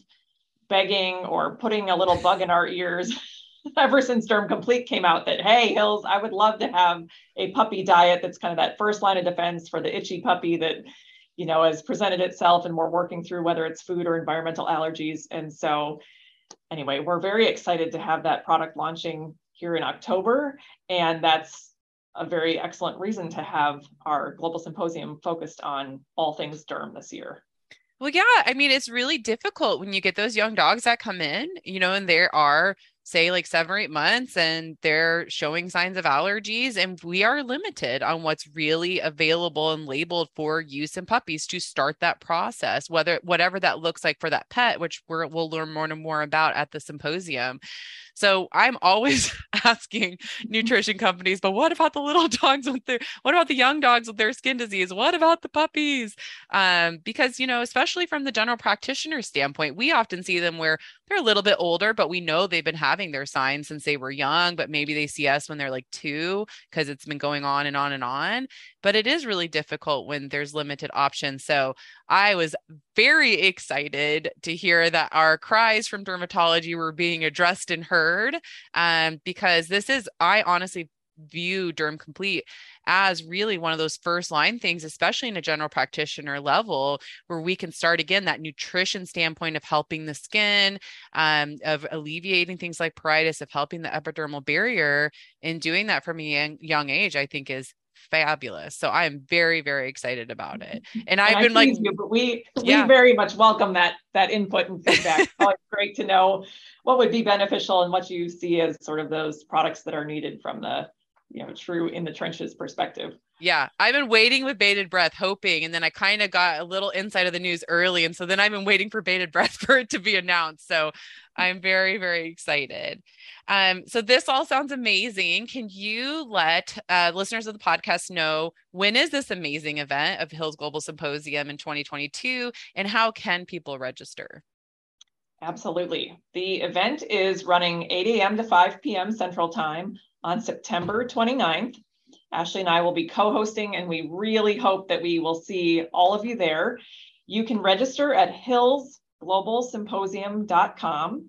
begging 0.73 1.17
or 1.25 1.55
putting 1.57 1.91
a 1.91 1.95
little 1.95 2.15
bug 2.15 2.41
in 2.41 2.49
our 2.49 2.65
ears 2.65 3.15
ever 3.77 4.01
since 4.01 4.27
Derm 4.27 4.47
Complete 4.47 4.87
came 4.87 5.05
out 5.05 5.27
that, 5.27 5.39
hey, 5.39 5.71
Hills, 5.71 6.03
I 6.03 6.19
would 6.19 6.33
love 6.33 6.57
to 6.59 6.67
have 6.67 7.03
a 7.37 7.51
puppy 7.51 7.83
diet 7.83 8.23
that's 8.23 8.39
kind 8.39 8.51
of 8.51 8.57
that 8.57 8.79
first 8.79 9.03
line 9.03 9.17
of 9.17 9.23
defense 9.23 9.69
for 9.69 9.81
the 9.81 9.95
itchy 9.95 10.21
puppy 10.21 10.57
that, 10.57 10.77
you 11.35 11.45
know, 11.45 11.61
has 11.63 11.83
presented 11.83 12.21
itself 12.21 12.65
and 12.65 12.75
we're 12.75 12.89
working 12.89 13.23
through 13.23 13.43
whether 13.43 13.67
it's 13.67 13.83
food 13.83 14.07
or 14.07 14.17
environmental 14.17 14.65
allergies. 14.65 15.27
And 15.29 15.53
so, 15.53 15.99
anyway, 16.71 16.99
we're 17.01 17.19
very 17.19 17.45
excited 17.45 17.91
to 17.91 17.99
have 17.99 18.23
that 18.23 18.43
product 18.43 18.75
launching 18.75 19.35
here 19.51 19.75
in 19.75 19.83
October. 19.83 20.57
And 20.89 21.23
that's 21.23 21.75
a 22.15 22.25
very 22.25 22.59
excellent 22.59 22.99
reason 22.99 23.29
to 23.29 23.43
have 23.43 23.83
our 24.07 24.33
global 24.33 24.57
symposium 24.57 25.19
focused 25.23 25.61
on 25.61 25.99
all 26.15 26.33
things 26.33 26.65
derm 26.65 26.95
this 26.95 27.13
year. 27.13 27.43
Well, 28.03 28.11
yeah, 28.11 28.43
I 28.45 28.53
mean, 28.53 28.69
it's 28.69 28.89
really 28.89 29.17
difficult 29.17 29.79
when 29.79 29.93
you 29.93 30.01
get 30.01 30.17
those 30.17 30.35
young 30.35 30.55
dogs 30.55 30.83
that 30.83 30.99
come 30.99 31.21
in, 31.21 31.47
you 31.63 31.79
know, 31.79 31.93
and 31.93 32.09
there 32.09 32.35
are 32.35 32.75
say 33.03 33.31
like 33.31 33.45
seven 33.45 33.71
or 33.71 33.77
eight 33.77 33.89
months 33.89 34.35
and 34.35 34.77
they're 34.81 35.25
showing 35.29 35.69
signs 35.69 35.95
of 35.95 36.03
allergies 36.03 36.75
and 36.75 36.99
we 37.01 37.23
are 37.23 37.41
limited 37.43 38.03
on 38.03 38.21
what's 38.21 38.49
really 38.53 38.99
available 38.99 39.71
and 39.71 39.85
labeled 39.85 40.27
for 40.35 40.59
use 40.59 40.97
in 40.97 41.05
puppies 41.05 41.47
to 41.47 41.61
start 41.61 41.97
that 42.01 42.19
process 42.19 42.89
whether 42.89 43.19
whatever 43.23 43.59
that 43.59 43.79
looks 43.79 44.03
like 44.03 44.19
for 44.19 44.29
that 44.29 44.49
pet 44.49 44.79
which 44.79 45.01
we 45.07 45.25
will 45.27 45.49
learn 45.49 45.71
more 45.71 45.85
and 45.85 46.01
more 46.01 46.21
about 46.21 46.55
at 46.55 46.71
the 46.71 46.79
symposium 46.79 47.59
so 48.13 48.47
I'm 48.51 48.77
always 48.81 49.33
asking 49.65 50.17
nutrition 50.47 50.97
companies, 50.97 51.39
but 51.39 51.51
what 51.51 51.71
about 51.71 51.93
the 51.93 52.01
little 52.01 52.27
dogs 52.41 52.69
with 52.69 52.85
their, 52.85 52.99
what 53.23 53.33
about 53.33 53.47
the 53.47 53.55
young 53.55 53.79
dogs 53.79 54.07
with 54.07 54.17
their 54.17 54.33
skin 54.33 54.57
disease? 54.57 54.93
What 54.93 55.15
about 55.15 55.41
the 55.41 55.49
puppies? 55.49 56.15
Um, 56.51 56.99
because, 57.03 57.39
you 57.39 57.47
know, 57.47 57.61
especially 57.61 58.05
from 58.05 58.23
the 58.23 58.31
general 58.31 58.57
practitioner 58.57 59.21
standpoint, 59.21 59.75
we 59.75 59.91
often 59.91 60.23
see 60.23 60.39
them 60.39 60.57
where 60.57 60.77
they're 61.07 61.17
a 61.17 61.21
little 61.21 61.43
bit 61.43 61.57
older, 61.59 61.93
but 61.93 62.09
we 62.09 62.21
know 62.21 62.47
they've 62.47 62.63
been 62.63 62.75
having 62.75 63.11
their 63.11 63.25
signs 63.25 63.67
since 63.67 63.83
they 63.83 63.97
were 63.97 64.11
young, 64.11 64.55
but 64.55 64.69
maybe 64.69 64.93
they 64.93 65.07
see 65.07 65.27
us 65.27 65.49
when 65.49 65.57
they're 65.57 65.71
like 65.71 65.87
two 65.91 66.45
because 66.69 66.89
it's 66.89 67.05
been 67.05 67.17
going 67.17 67.43
on 67.43 67.65
and 67.65 67.75
on 67.75 67.93
and 67.93 68.03
on. 68.03 68.47
But 68.81 68.95
it 68.95 69.07
is 69.07 69.25
really 69.25 69.47
difficult 69.47 70.07
when 70.07 70.29
there's 70.29 70.53
limited 70.53 70.91
options. 70.93 71.43
So 71.43 71.75
I 72.07 72.35
was 72.35 72.55
very 72.95 73.33
excited 73.33 74.31
to 74.43 74.55
hear 74.55 74.89
that 74.89 75.09
our 75.11 75.37
cries 75.37 75.87
from 75.87 76.05
dermatology 76.05 76.75
were 76.75 76.91
being 76.91 77.23
addressed 77.23 77.71
and 77.71 77.83
heard 77.83 78.02
um, 78.73 79.19
because 79.23 79.67
this 79.67 79.89
is, 79.89 80.09
I 80.19 80.43
honestly 80.43 80.89
view 81.17 81.71
Derm 81.71 81.99
Complete 81.99 82.43
as 82.85 83.23
really 83.23 83.57
one 83.57 83.71
of 83.71 83.77
those 83.77 83.97
first 83.97 84.31
line 84.31 84.59
things, 84.59 84.83
especially 84.83 85.29
in 85.29 85.37
a 85.37 85.41
general 85.41 85.69
practitioner 85.69 86.39
level, 86.39 86.99
where 87.27 87.39
we 87.39 87.55
can 87.55 87.71
start 87.71 87.99
again 87.99 88.25
that 88.25 88.41
nutrition 88.41 89.05
standpoint 89.05 89.55
of 89.55 89.63
helping 89.63 90.05
the 90.05 90.13
skin, 90.13 90.79
um, 91.13 91.55
of 91.63 91.85
alleviating 91.91 92.57
things 92.57 92.79
like 92.79 92.95
pruritus, 92.95 93.41
of 93.41 93.51
helping 93.51 93.81
the 93.81 93.89
epidermal 93.89 94.43
barrier, 94.43 95.11
and 95.41 95.61
doing 95.61 95.87
that 95.87 96.03
from 96.03 96.19
a 96.19 96.23
young, 96.23 96.57
young 96.59 96.89
age, 96.89 97.15
I 97.15 97.25
think 97.25 97.49
is 97.49 97.73
fabulous. 98.11 98.75
So 98.75 98.89
I'm 98.89 99.21
very, 99.27 99.61
very 99.61 99.89
excited 99.89 100.31
about 100.31 100.61
it. 100.61 100.83
Mm-hmm. 100.83 100.99
And 101.07 101.21
I've 101.21 101.37
and 101.37 101.43
been 101.45 101.53
like, 101.53 101.69
you, 101.79 101.93
but 101.95 102.09
we 102.09 102.45
yeah. 102.61 102.81
we 102.81 102.87
very 102.87 103.13
much 103.13 103.35
welcome 103.35 103.73
that 103.73 103.95
that 104.13 104.31
input 104.31 104.69
and 104.69 104.83
feedback. 104.83 105.19
it's 105.39 105.63
great 105.71 105.95
to 105.95 106.03
know 106.03 106.45
what 106.83 106.97
would 106.97 107.11
be 107.11 107.21
beneficial 107.21 107.83
and 107.83 107.91
what 107.91 108.09
you 108.09 108.29
see 108.29 108.61
as 108.61 108.77
sort 108.83 108.99
of 108.99 109.09
those 109.09 109.43
products 109.43 109.83
that 109.83 109.93
are 109.93 110.05
needed 110.05 110.41
from 110.41 110.61
the 110.61 110.87
you 111.33 111.45
know 111.45 111.53
true 111.53 111.87
in 111.87 112.03
the 112.03 112.13
trenches 112.13 112.53
perspective 112.53 113.17
yeah 113.39 113.67
i've 113.79 113.93
been 113.93 114.07
waiting 114.07 114.45
with 114.45 114.57
bated 114.57 114.89
breath 114.89 115.13
hoping 115.13 115.63
and 115.63 115.73
then 115.73 115.83
i 115.83 115.89
kind 115.89 116.21
of 116.21 116.29
got 116.29 116.59
a 116.59 116.63
little 116.63 116.91
insight 116.91 117.25
of 117.25 117.33
the 117.33 117.39
news 117.39 117.63
early 117.67 118.05
and 118.05 118.15
so 118.15 118.25
then 118.25 118.39
i've 118.39 118.51
been 118.51 118.65
waiting 118.65 118.89
for 118.89 119.01
bated 119.01 119.31
breath 119.31 119.51
for 119.59 119.77
it 119.77 119.89
to 119.89 119.99
be 119.99 120.15
announced 120.15 120.67
so 120.67 120.91
i'm 121.35 121.59
very 121.59 121.97
very 121.97 122.29
excited 122.29 123.01
um, 123.47 123.83
so 123.87 124.01
this 124.01 124.29
all 124.29 124.45
sounds 124.45 124.71
amazing 124.71 125.47
can 125.47 125.67
you 125.69 126.25
let 126.29 126.77
uh, 126.89 127.11
listeners 127.13 127.47
of 127.47 127.53
the 127.53 127.59
podcast 127.59 128.09
know 128.09 128.51
when 128.71 128.95
is 128.95 129.09
this 129.09 129.31
amazing 129.31 129.77
event 129.77 130.21
of 130.21 130.31
hills 130.31 130.55
global 130.55 130.81
symposium 130.81 131.49
in 131.49 131.57
2022 131.57 132.51
and 132.75 132.87
how 132.87 133.11
can 133.11 133.45
people 133.45 133.77
register 133.77 134.43
Absolutely. 135.43 136.17
The 136.33 136.61
event 136.61 137.03
is 137.09 137.43
running 137.43 137.91
8 137.91 138.07
a.m. 138.07 138.37
to 138.37 138.45
5 138.45 138.81
p.m. 138.81 139.11
Central 139.11 139.49
Time 139.49 139.97
on 140.23 140.39
September 140.39 141.05
29th. 141.05 141.75
Ashley 142.31 142.61
and 142.61 142.69
I 142.69 142.79
will 142.81 142.93
be 142.93 143.09
co-hosting 143.09 143.75
and 143.75 143.89
we 143.89 144.07
really 144.09 144.57
hope 144.57 144.87
that 144.87 145.01
we 145.01 145.19
will 145.19 145.35
see 145.35 145.83
all 145.93 146.13
of 146.13 146.23
you 146.23 146.37
there. 146.37 146.79
You 147.27 147.43
can 147.43 147.59
register 147.59 148.13
at 148.13 148.33
hillsglobalsymposium.com. 148.33 151.25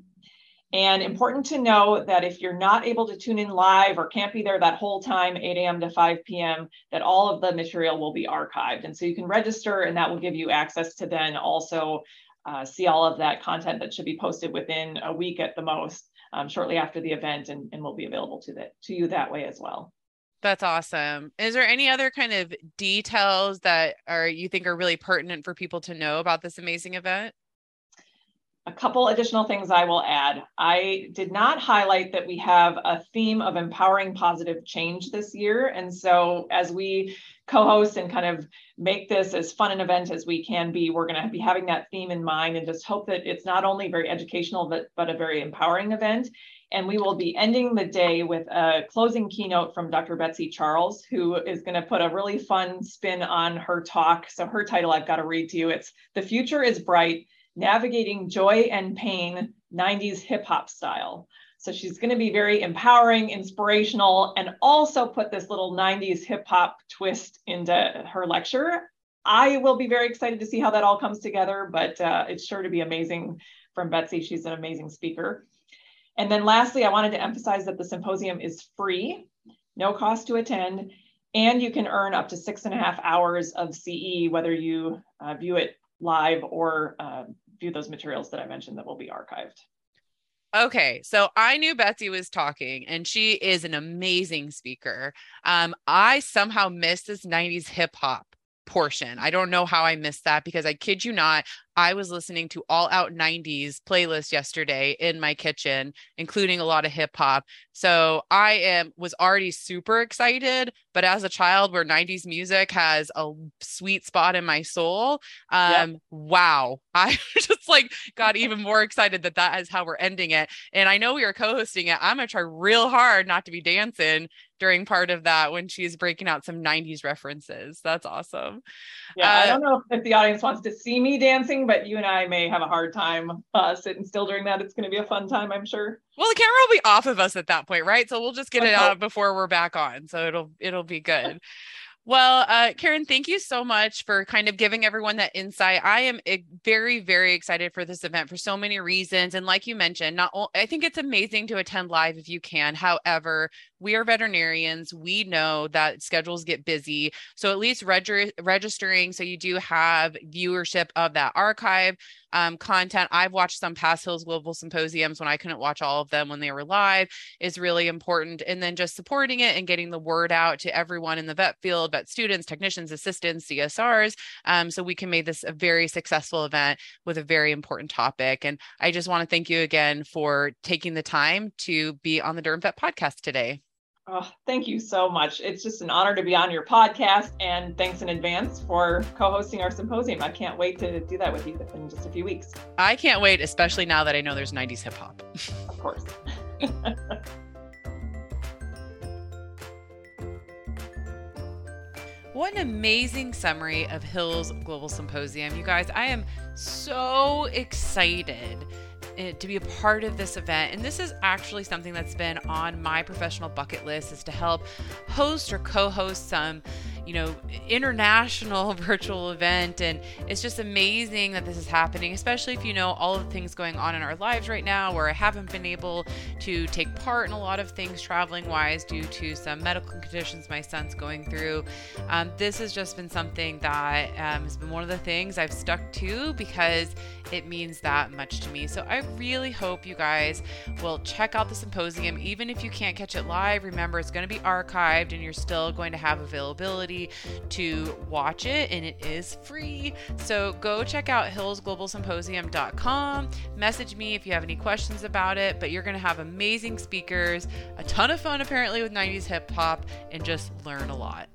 And 0.74 1.04
important 1.04 1.46
to 1.46 1.58
know 1.58 2.04
that 2.04 2.24
if 2.24 2.40
you're 2.40 2.58
not 2.58 2.84
able 2.84 3.06
to 3.06 3.16
tune 3.16 3.38
in 3.38 3.48
live 3.48 3.96
or 3.96 4.08
can't 4.08 4.32
be 4.32 4.42
there 4.42 4.58
that 4.58 4.74
whole 4.74 5.00
time, 5.00 5.36
8 5.36 5.56
a.m. 5.56 5.80
to 5.80 5.88
5 5.88 6.24
p.m., 6.24 6.68
that 6.90 7.00
all 7.00 7.30
of 7.30 7.40
the 7.40 7.54
material 7.54 8.00
will 8.00 8.12
be 8.12 8.26
archived. 8.26 8.82
And 8.82 8.96
so 8.96 9.06
you 9.06 9.14
can 9.14 9.26
register 9.26 9.82
and 9.82 9.96
that 9.96 10.10
will 10.10 10.18
give 10.18 10.34
you 10.34 10.50
access 10.50 10.96
to 10.96 11.06
then 11.06 11.36
also 11.36 12.02
uh, 12.44 12.64
see 12.64 12.88
all 12.88 13.04
of 13.06 13.18
that 13.18 13.40
content 13.40 13.78
that 13.78 13.94
should 13.94 14.04
be 14.04 14.18
posted 14.20 14.52
within 14.52 14.98
a 15.04 15.12
week 15.12 15.38
at 15.38 15.54
the 15.54 15.62
most 15.62 16.10
um, 16.32 16.48
shortly 16.48 16.76
after 16.76 17.00
the 17.00 17.12
event 17.12 17.50
and, 17.50 17.68
and 17.72 17.80
will 17.80 17.94
be 17.94 18.06
available 18.06 18.42
to 18.42 18.52
that 18.54 18.72
to 18.82 18.94
you 18.94 19.06
that 19.06 19.30
way 19.30 19.44
as 19.44 19.58
well. 19.60 19.92
That's 20.42 20.64
awesome. 20.64 21.30
Is 21.38 21.54
there 21.54 21.66
any 21.66 21.88
other 21.88 22.10
kind 22.10 22.32
of 22.32 22.52
details 22.76 23.60
that 23.60 23.94
are 24.08 24.26
you 24.26 24.48
think 24.48 24.66
are 24.66 24.76
really 24.76 24.96
pertinent 24.96 25.44
for 25.44 25.54
people 25.54 25.80
to 25.82 25.94
know 25.94 26.18
about 26.18 26.42
this 26.42 26.58
amazing 26.58 26.94
event? 26.94 27.32
A 28.66 28.72
couple 28.72 29.08
additional 29.08 29.44
things 29.44 29.70
I 29.70 29.84
will 29.84 30.02
add. 30.02 30.42
I 30.56 31.08
did 31.12 31.30
not 31.30 31.58
highlight 31.58 32.12
that 32.12 32.26
we 32.26 32.38
have 32.38 32.78
a 32.82 33.04
theme 33.12 33.42
of 33.42 33.56
empowering 33.56 34.14
positive 34.14 34.64
change 34.64 35.10
this 35.10 35.34
year. 35.34 35.66
And 35.66 35.92
so 35.92 36.46
as 36.50 36.72
we 36.72 37.14
co-host 37.46 37.98
and 37.98 38.10
kind 38.10 38.24
of 38.24 38.48
make 38.78 39.10
this 39.10 39.34
as 39.34 39.52
fun 39.52 39.70
an 39.70 39.82
event 39.82 40.10
as 40.10 40.24
we 40.24 40.42
can 40.42 40.72
be, 40.72 40.88
we're 40.88 41.06
going 41.06 41.22
to 41.22 41.28
be 41.28 41.38
having 41.38 41.66
that 41.66 41.90
theme 41.90 42.10
in 42.10 42.24
mind 42.24 42.56
and 42.56 42.66
just 42.66 42.86
hope 42.86 43.06
that 43.08 43.28
it's 43.30 43.44
not 43.44 43.64
only 43.64 43.90
very 43.90 44.08
educational, 44.08 44.66
but, 44.70 44.86
but 44.96 45.10
a 45.10 45.16
very 45.16 45.42
empowering 45.42 45.92
event. 45.92 46.28
And 46.72 46.88
we 46.88 46.96
will 46.96 47.16
be 47.16 47.36
ending 47.36 47.74
the 47.74 47.84
day 47.84 48.22
with 48.22 48.46
a 48.50 48.84
closing 48.88 49.28
keynote 49.28 49.74
from 49.74 49.90
Dr. 49.90 50.16
Betsy 50.16 50.48
Charles, 50.48 51.04
who 51.04 51.36
is 51.36 51.60
going 51.60 51.74
to 51.74 51.86
put 51.86 52.00
a 52.00 52.08
really 52.08 52.38
fun 52.38 52.82
spin 52.82 53.22
on 53.22 53.58
her 53.58 53.82
talk. 53.82 54.30
So 54.30 54.46
her 54.46 54.64
title 54.64 54.90
I've 54.90 55.06
got 55.06 55.16
to 55.16 55.26
read 55.26 55.50
to 55.50 55.58
you. 55.58 55.68
It's 55.68 55.92
The 56.14 56.22
Future 56.22 56.62
is 56.62 56.78
Bright 56.78 57.26
navigating 57.56 58.28
joy 58.28 58.68
and 58.70 58.96
pain 58.96 59.54
90s 59.72 60.20
hip 60.20 60.44
hop 60.44 60.68
style. 60.68 61.28
So 61.58 61.72
she's 61.72 61.98
going 61.98 62.10
to 62.10 62.16
be 62.16 62.30
very 62.30 62.60
empowering, 62.60 63.30
inspirational, 63.30 64.34
and 64.36 64.50
also 64.60 65.06
put 65.06 65.30
this 65.30 65.48
little 65.48 65.72
90s 65.72 66.22
hip 66.22 66.44
hop 66.46 66.76
twist 66.90 67.40
into 67.46 68.04
her 68.12 68.26
lecture. 68.26 68.90
I 69.24 69.56
will 69.56 69.76
be 69.76 69.88
very 69.88 70.06
excited 70.06 70.40
to 70.40 70.46
see 70.46 70.60
how 70.60 70.70
that 70.72 70.84
all 70.84 70.98
comes 70.98 71.20
together, 71.20 71.68
but 71.72 71.98
uh, 72.00 72.26
it's 72.28 72.44
sure 72.44 72.62
to 72.62 72.68
be 72.68 72.80
amazing 72.80 73.40
from 73.74 73.88
Betsy. 73.88 74.20
She's 74.20 74.44
an 74.44 74.52
amazing 74.52 74.90
speaker. 74.90 75.46
And 76.18 76.30
then 76.30 76.44
lastly, 76.44 76.84
I 76.84 76.90
wanted 76.90 77.12
to 77.12 77.22
emphasize 77.22 77.64
that 77.64 77.78
the 77.78 77.84
symposium 77.84 78.40
is 78.40 78.68
free, 78.76 79.26
no 79.76 79.92
cost 79.94 80.26
to 80.26 80.36
attend, 80.36 80.92
and 81.34 81.60
you 81.60 81.70
can 81.70 81.88
earn 81.88 82.14
up 82.14 82.28
to 82.28 82.36
six 82.36 82.64
and 82.64 82.74
a 82.74 82.78
half 82.78 83.00
hours 83.02 83.52
of 83.52 83.74
CE, 83.74 84.28
whether 84.30 84.52
you 84.52 85.00
uh, 85.20 85.34
view 85.34 85.56
it 85.56 85.76
live 86.00 86.44
or 86.44 86.94
uh, 86.98 87.24
those 87.72 87.88
materials 87.88 88.30
that 88.30 88.40
I 88.40 88.46
mentioned 88.46 88.78
that 88.78 88.86
will 88.86 88.96
be 88.96 89.08
archived. 89.08 89.60
Okay, 90.54 91.00
so 91.02 91.28
I 91.36 91.56
knew 91.56 91.74
Betsy 91.74 92.10
was 92.10 92.30
talking, 92.30 92.86
and 92.86 93.06
she 93.06 93.32
is 93.32 93.64
an 93.64 93.74
amazing 93.74 94.52
speaker. 94.52 95.12
Um, 95.44 95.74
I 95.86 96.20
somehow 96.20 96.68
missed 96.68 97.08
this 97.08 97.26
90s 97.26 97.66
hip 97.66 97.96
hop 97.96 98.33
portion. 98.66 99.18
I 99.18 99.30
don't 99.30 99.50
know 99.50 99.66
how 99.66 99.84
I 99.84 99.96
missed 99.96 100.24
that 100.24 100.44
because 100.44 100.66
I 100.66 100.74
kid 100.74 101.04
you 101.04 101.12
not, 101.12 101.44
I 101.76 101.94
was 101.94 102.10
listening 102.10 102.48
to 102.50 102.62
all 102.68 102.88
out 102.90 103.12
90s 103.12 103.80
playlist 103.84 104.30
yesterday 104.30 104.96
in 105.00 105.18
my 105.18 105.34
kitchen, 105.34 105.92
including 106.16 106.60
a 106.60 106.64
lot 106.64 106.84
of 106.84 106.92
hip 106.92 107.10
hop. 107.16 107.44
So 107.72 108.22
I 108.30 108.52
am 108.52 108.92
was 108.96 109.14
already 109.20 109.50
super 109.50 110.00
excited, 110.00 110.72
but 110.92 111.04
as 111.04 111.24
a 111.24 111.28
child 111.28 111.72
where 111.72 111.84
90s 111.84 112.26
music 112.26 112.70
has 112.70 113.10
a 113.16 113.32
sweet 113.60 114.06
spot 114.06 114.36
in 114.36 114.44
my 114.44 114.62
soul, 114.62 115.20
um 115.50 115.92
yep. 115.92 116.00
wow. 116.10 116.78
I 116.94 117.18
just 117.34 117.68
like 117.68 117.92
got 118.14 118.36
even 118.36 118.62
more 118.62 118.82
excited 118.82 119.22
that 119.24 119.34
that 119.34 119.60
is 119.60 119.68
how 119.68 119.84
we're 119.84 119.96
ending 119.96 120.30
it. 120.30 120.48
And 120.72 120.88
I 120.88 120.98
know 120.98 121.14
we 121.14 121.24
are 121.24 121.32
co-hosting 121.32 121.88
it. 121.88 121.98
I'm 122.00 122.16
going 122.16 122.28
to 122.28 122.30
try 122.30 122.40
real 122.40 122.88
hard 122.88 123.26
not 123.26 123.46
to 123.46 123.50
be 123.50 123.60
dancing 123.60 124.28
during 124.64 124.86
part 124.86 125.10
of 125.10 125.24
that 125.24 125.52
when 125.52 125.68
she's 125.68 125.94
breaking 125.94 126.26
out 126.26 126.42
some 126.42 126.64
90s 126.64 127.04
references. 127.04 127.82
That's 127.84 128.06
awesome. 128.06 128.62
Yeah, 129.14 129.30
uh, 129.30 129.42
I 129.42 129.46
don't 129.46 129.60
know 129.60 129.82
if 129.90 130.02
the 130.02 130.14
audience 130.14 130.42
wants 130.42 130.62
to 130.62 130.72
see 130.72 130.98
me 130.98 131.18
dancing 131.18 131.66
but 131.66 131.86
you 131.86 131.98
and 131.98 132.06
I 132.06 132.26
may 132.26 132.48
have 132.48 132.62
a 132.62 132.66
hard 132.66 132.94
time 132.94 133.44
uh, 133.52 133.74
sitting 133.74 134.06
still 134.06 134.24
during 134.24 134.44
that. 134.44 134.62
It's 134.62 134.72
going 134.72 134.84
to 134.84 134.90
be 134.90 134.96
a 134.96 135.04
fun 135.04 135.28
time, 135.28 135.52
I'm 135.52 135.66
sure. 135.66 136.00
Well, 136.16 136.28
the 136.30 136.34
camera 136.34 136.54
will 136.60 136.76
be 136.76 136.80
off 136.86 137.04
of 137.04 137.20
us 137.20 137.36
at 137.36 137.48
that 137.48 137.66
point, 137.66 137.84
right? 137.84 138.08
So 138.08 138.22
we'll 138.22 138.32
just 138.32 138.50
get 138.50 138.64
it 138.64 138.72
out 138.72 138.98
before 138.98 139.34
we're 139.34 139.48
back 139.48 139.76
on. 139.76 140.08
So 140.08 140.26
it'll 140.26 140.50
it'll 140.58 140.82
be 140.82 141.00
good. 141.00 141.40
Well, 142.06 142.44
uh, 142.46 142.74
Karen, 142.76 143.06
thank 143.06 143.28
you 143.28 143.38
so 143.38 143.64
much 143.64 144.04
for 144.04 144.26
kind 144.26 144.46
of 144.46 144.58
giving 144.58 144.84
everyone 144.84 145.16
that 145.16 145.30
insight. 145.34 145.82
I 145.82 146.00
am 146.00 146.20
very, 146.62 147.00
very 147.00 147.32
excited 147.32 147.72
for 147.72 147.86
this 147.86 148.04
event 148.04 148.28
for 148.28 148.36
so 148.36 148.58
many 148.58 148.78
reasons. 148.78 149.34
And 149.34 149.46
like 149.46 149.66
you 149.66 149.74
mentioned, 149.74 150.14
not 150.14 150.30
only, 150.34 150.48
I 150.54 150.66
think 150.66 150.84
it's 150.84 150.98
amazing 150.98 151.46
to 151.46 151.56
attend 151.56 151.88
live 151.88 152.18
if 152.18 152.28
you 152.28 152.40
can. 152.42 152.74
However, 152.74 153.48
we 153.80 153.94
are 153.94 154.04
veterinarians. 154.04 154.92
We 154.92 155.24
know 155.24 155.66
that 155.68 156.02
schedules 156.02 156.44
get 156.44 156.66
busy. 156.66 157.10
So 157.36 157.50
at 157.50 157.58
least 157.58 157.82
reg- 157.82 158.32
registering 158.42 159.12
so 159.14 159.22
you 159.22 159.38
do 159.38 159.56
have 159.56 160.14
viewership 160.30 160.90
of 160.96 161.14
that 161.14 161.32
archive 161.34 161.96
um, 162.34 162.58
content. 162.58 163.08
I've 163.12 163.32
watched 163.32 163.60
some 163.60 163.74
past 163.74 164.04
Hills 164.04 164.24
Global 164.24 164.52
Symposiums 164.52 165.20
when 165.20 165.28
I 165.28 165.38
couldn't 165.38 165.60
watch 165.60 165.80
all 165.80 166.02
of 166.02 166.10
them 166.10 166.28
when 166.28 166.40
they 166.40 166.52
were 166.52 166.64
live 166.64 167.08
is 167.40 167.56
really 167.56 167.88
important. 167.88 168.42
And 168.46 168.62
then 168.62 168.76
just 168.76 168.96
supporting 168.96 169.40
it 169.40 169.56
and 169.56 169.66
getting 169.66 169.90
the 169.90 169.98
word 169.98 170.32
out 170.32 170.58
to 170.60 170.76
everyone 170.76 171.16
in 171.16 171.26
the 171.26 171.34
vet 171.34 171.56
field, 171.62 171.92
vet 171.92 172.08
students, 172.08 172.44
technicians, 172.44 172.92
assistants, 172.92 173.46
CSRs, 173.46 174.16
um, 174.44 174.70
so 174.70 174.82
we 174.82 174.94
can 174.94 175.08
make 175.08 175.24
this 175.24 175.44
a 175.44 175.52
very 175.52 175.88
successful 175.88 176.44
event 176.44 176.80
with 177.06 177.16
a 177.16 177.24
very 177.24 177.52
important 177.52 177.90
topic. 177.90 178.44
And 178.44 178.60
I 178.80 178.90
just 178.90 179.08
want 179.08 179.22
to 179.22 179.32
thank 179.32 179.48
you 179.48 179.60
again 179.60 180.04
for 180.04 180.52
taking 180.62 180.94
the 180.94 181.02
time 181.02 181.52
to 181.58 181.94
be 181.94 182.20
on 182.20 182.36
the 182.36 182.42
Derm 182.42 182.60
Vet 182.60 182.76
podcast 182.76 183.20
today. 183.20 183.62
Oh, 184.06 184.30
thank 184.46 184.68
you 184.68 184.80
so 184.80 185.08
much. 185.08 185.40
It's 185.40 185.62
just 185.62 185.80
an 185.80 185.88
honor 185.88 186.14
to 186.14 186.22
be 186.22 186.36
on 186.36 186.50
your 186.50 186.62
podcast, 186.62 187.30
and 187.40 187.76
thanks 187.78 188.02
in 188.02 188.10
advance 188.10 188.60
for 188.60 189.02
co 189.16 189.30
hosting 189.30 189.62
our 189.62 189.70
symposium. 189.70 190.22
I 190.22 190.28
can't 190.28 190.58
wait 190.58 190.78
to 190.80 191.00
do 191.00 191.16
that 191.16 191.32
with 191.32 191.46
you 191.46 191.58
in 191.74 191.88
just 191.88 192.04
a 192.04 192.10
few 192.10 192.22
weeks. 192.22 192.52
I 192.76 192.96
can't 192.96 193.22
wait, 193.22 193.40
especially 193.40 193.86
now 193.86 194.04
that 194.04 194.14
I 194.14 194.20
know 194.20 194.34
there's 194.34 194.52
90s 194.52 194.82
hip 194.82 194.94
hop. 194.94 195.22
Of 195.68 195.78
course. 195.78 196.04
What 202.34 202.54
an 202.54 202.62
amazing 202.62 203.32
summary 203.32 203.86
of 203.90 204.02
Hills 204.02 204.50
Global 204.64 204.88
Symposium. 204.88 205.56
You 205.56 205.62
guys, 205.62 205.88
I 205.94 206.06
am 206.06 206.24
so 206.56 207.44
excited 207.44 208.66
to 209.16 209.46
be 209.46 209.56
a 209.56 209.60
part 209.60 210.04
of 210.04 210.16
this 210.16 210.36
event. 210.36 210.74
And 210.74 210.82
this 210.82 210.98
is 210.98 211.14
actually 211.22 211.64
something 211.64 211.92
that's 211.92 212.14
been 212.14 212.38
on 212.48 212.80
my 212.82 213.02
professional 213.02 213.48
bucket 213.48 213.84
list 213.84 214.12
is 214.12 214.22
to 214.24 214.32
help 214.32 214.66
host 215.08 215.52
or 215.52 215.58
co-host 215.60 216.28
some 216.28 216.62
you 217.06 217.12
know, 217.12 217.34
international 217.68 218.74
virtual 218.74 219.30
event. 219.30 219.80
And 219.80 220.00
it's 220.28 220.42
just 220.42 220.58
amazing 220.58 221.32
that 221.32 221.44
this 221.44 221.56
is 221.56 221.66
happening, 221.66 222.12
especially 222.12 222.54
if 222.54 222.64
you 222.64 222.72
know 222.72 222.92
all 222.92 223.14
of 223.14 223.24
the 223.24 223.30
things 223.30 223.54
going 223.54 223.76
on 223.76 223.94
in 223.94 224.02
our 224.02 224.16
lives 224.16 224.48
right 224.48 224.64
now, 224.64 224.92
where 224.92 225.08
I 225.08 225.12
haven't 225.12 225.50
been 225.50 225.66
able 225.66 226.06
to 226.40 226.66
take 226.68 226.94
part 226.96 227.28
in 227.28 227.32
a 227.32 227.38
lot 227.38 227.60
of 227.60 227.70
things 227.70 228.00
traveling 228.00 228.48
wise 228.48 228.84
due 228.84 229.04
to 229.04 229.34
some 229.34 229.62
medical 229.62 230.00
conditions 230.00 230.48
my 230.48 230.60
son's 230.60 230.94
going 230.94 231.24
through. 231.24 231.64
Um, 232.08 232.30
this 232.36 232.58
has 232.58 232.72
just 232.72 232.96
been 232.96 233.10
something 233.10 233.58
that 233.60 234.10
um, 234.10 234.44
has 234.44 234.56
been 234.56 234.70
one 234.70 234.82
of 234.82 234.88
the 234.88 234.98
things 234.98 235.38
I've 235.38 235.52
stuck 235.52 235.80
to 235.92 236.32
because 236.34 236.94
it 237.32 237.46
means 237.46 237.80
that 237.80 238.12
much 238.12 238.40
to 238.40 238.50
me. 238.50 238.66
So 238.66 238.82
I 238.82 238.98
really 239.16 239.50
hope 239.50 239.86
you 239.86 239.94
guys 239.94 240.42
will 240.82 240.98
check 241.00 241.34
out 241.34 241.48
the 241.48 241.54
symposium, 241.54 242.18
even 242.18 242.50
if 242.50 242.62
you 242.62 242.70
can't 242.70 242.96
catch 242.96 243.16
it 243.16 243.26
live. 243.26 243.64
Remember, 243.64 243.98
it's 243.98 244.10
going 244.10 244.26
to 244.26 244.32
be 244.32 244.40
archived 244.40 245.12
and 245.12 245.22
you're 245.22 245.32
still 245.32 245.72
going 245.72 245.92
to 245.92 245.98
have 245.98 246.20
availability 246.20 246.93
to 247.50 247.96
watch 248.08 248.46
it, 248.46 248.70
and 248.70 248.84
it 248.84 249.04
is 249.04 249.38
free. 249.42 249.94
So 250.16 250.52
go 250.60 250.84
check 250.84 251.08
out 251.08 251.30
hillsglobalsymposium.com. 251.30 253.28
Message 253.56 253.96
me 253.96 254.14
if 254.14 254.26
you 254.26 254.32
have 254.32 254.42
any 254.42 254.56
questions 254.56 255.04
about 255.04 255.38
it, 255.38 255.60
but 255.60 255.70
you're 255.70 255.82
going 255.82 255.94
to 255.94 256.00
have 256.00 256.18
amazing 256.18 256.78
speakers, 256.78 257.46
a 257.78 257.84
ton 257.84 258.10
of 258.10 258.20
fun 258.20 258.40
apparently 258.40 258.82
with 258.82 258.92
90s 258.92 259.24
hip 259.24 259.50
hop, 259.50 259.86
and 260.12 260.24
just 260.24 260.52
learn 260.64 260.90
a 260.90 260.96
lot. 260.96 261.28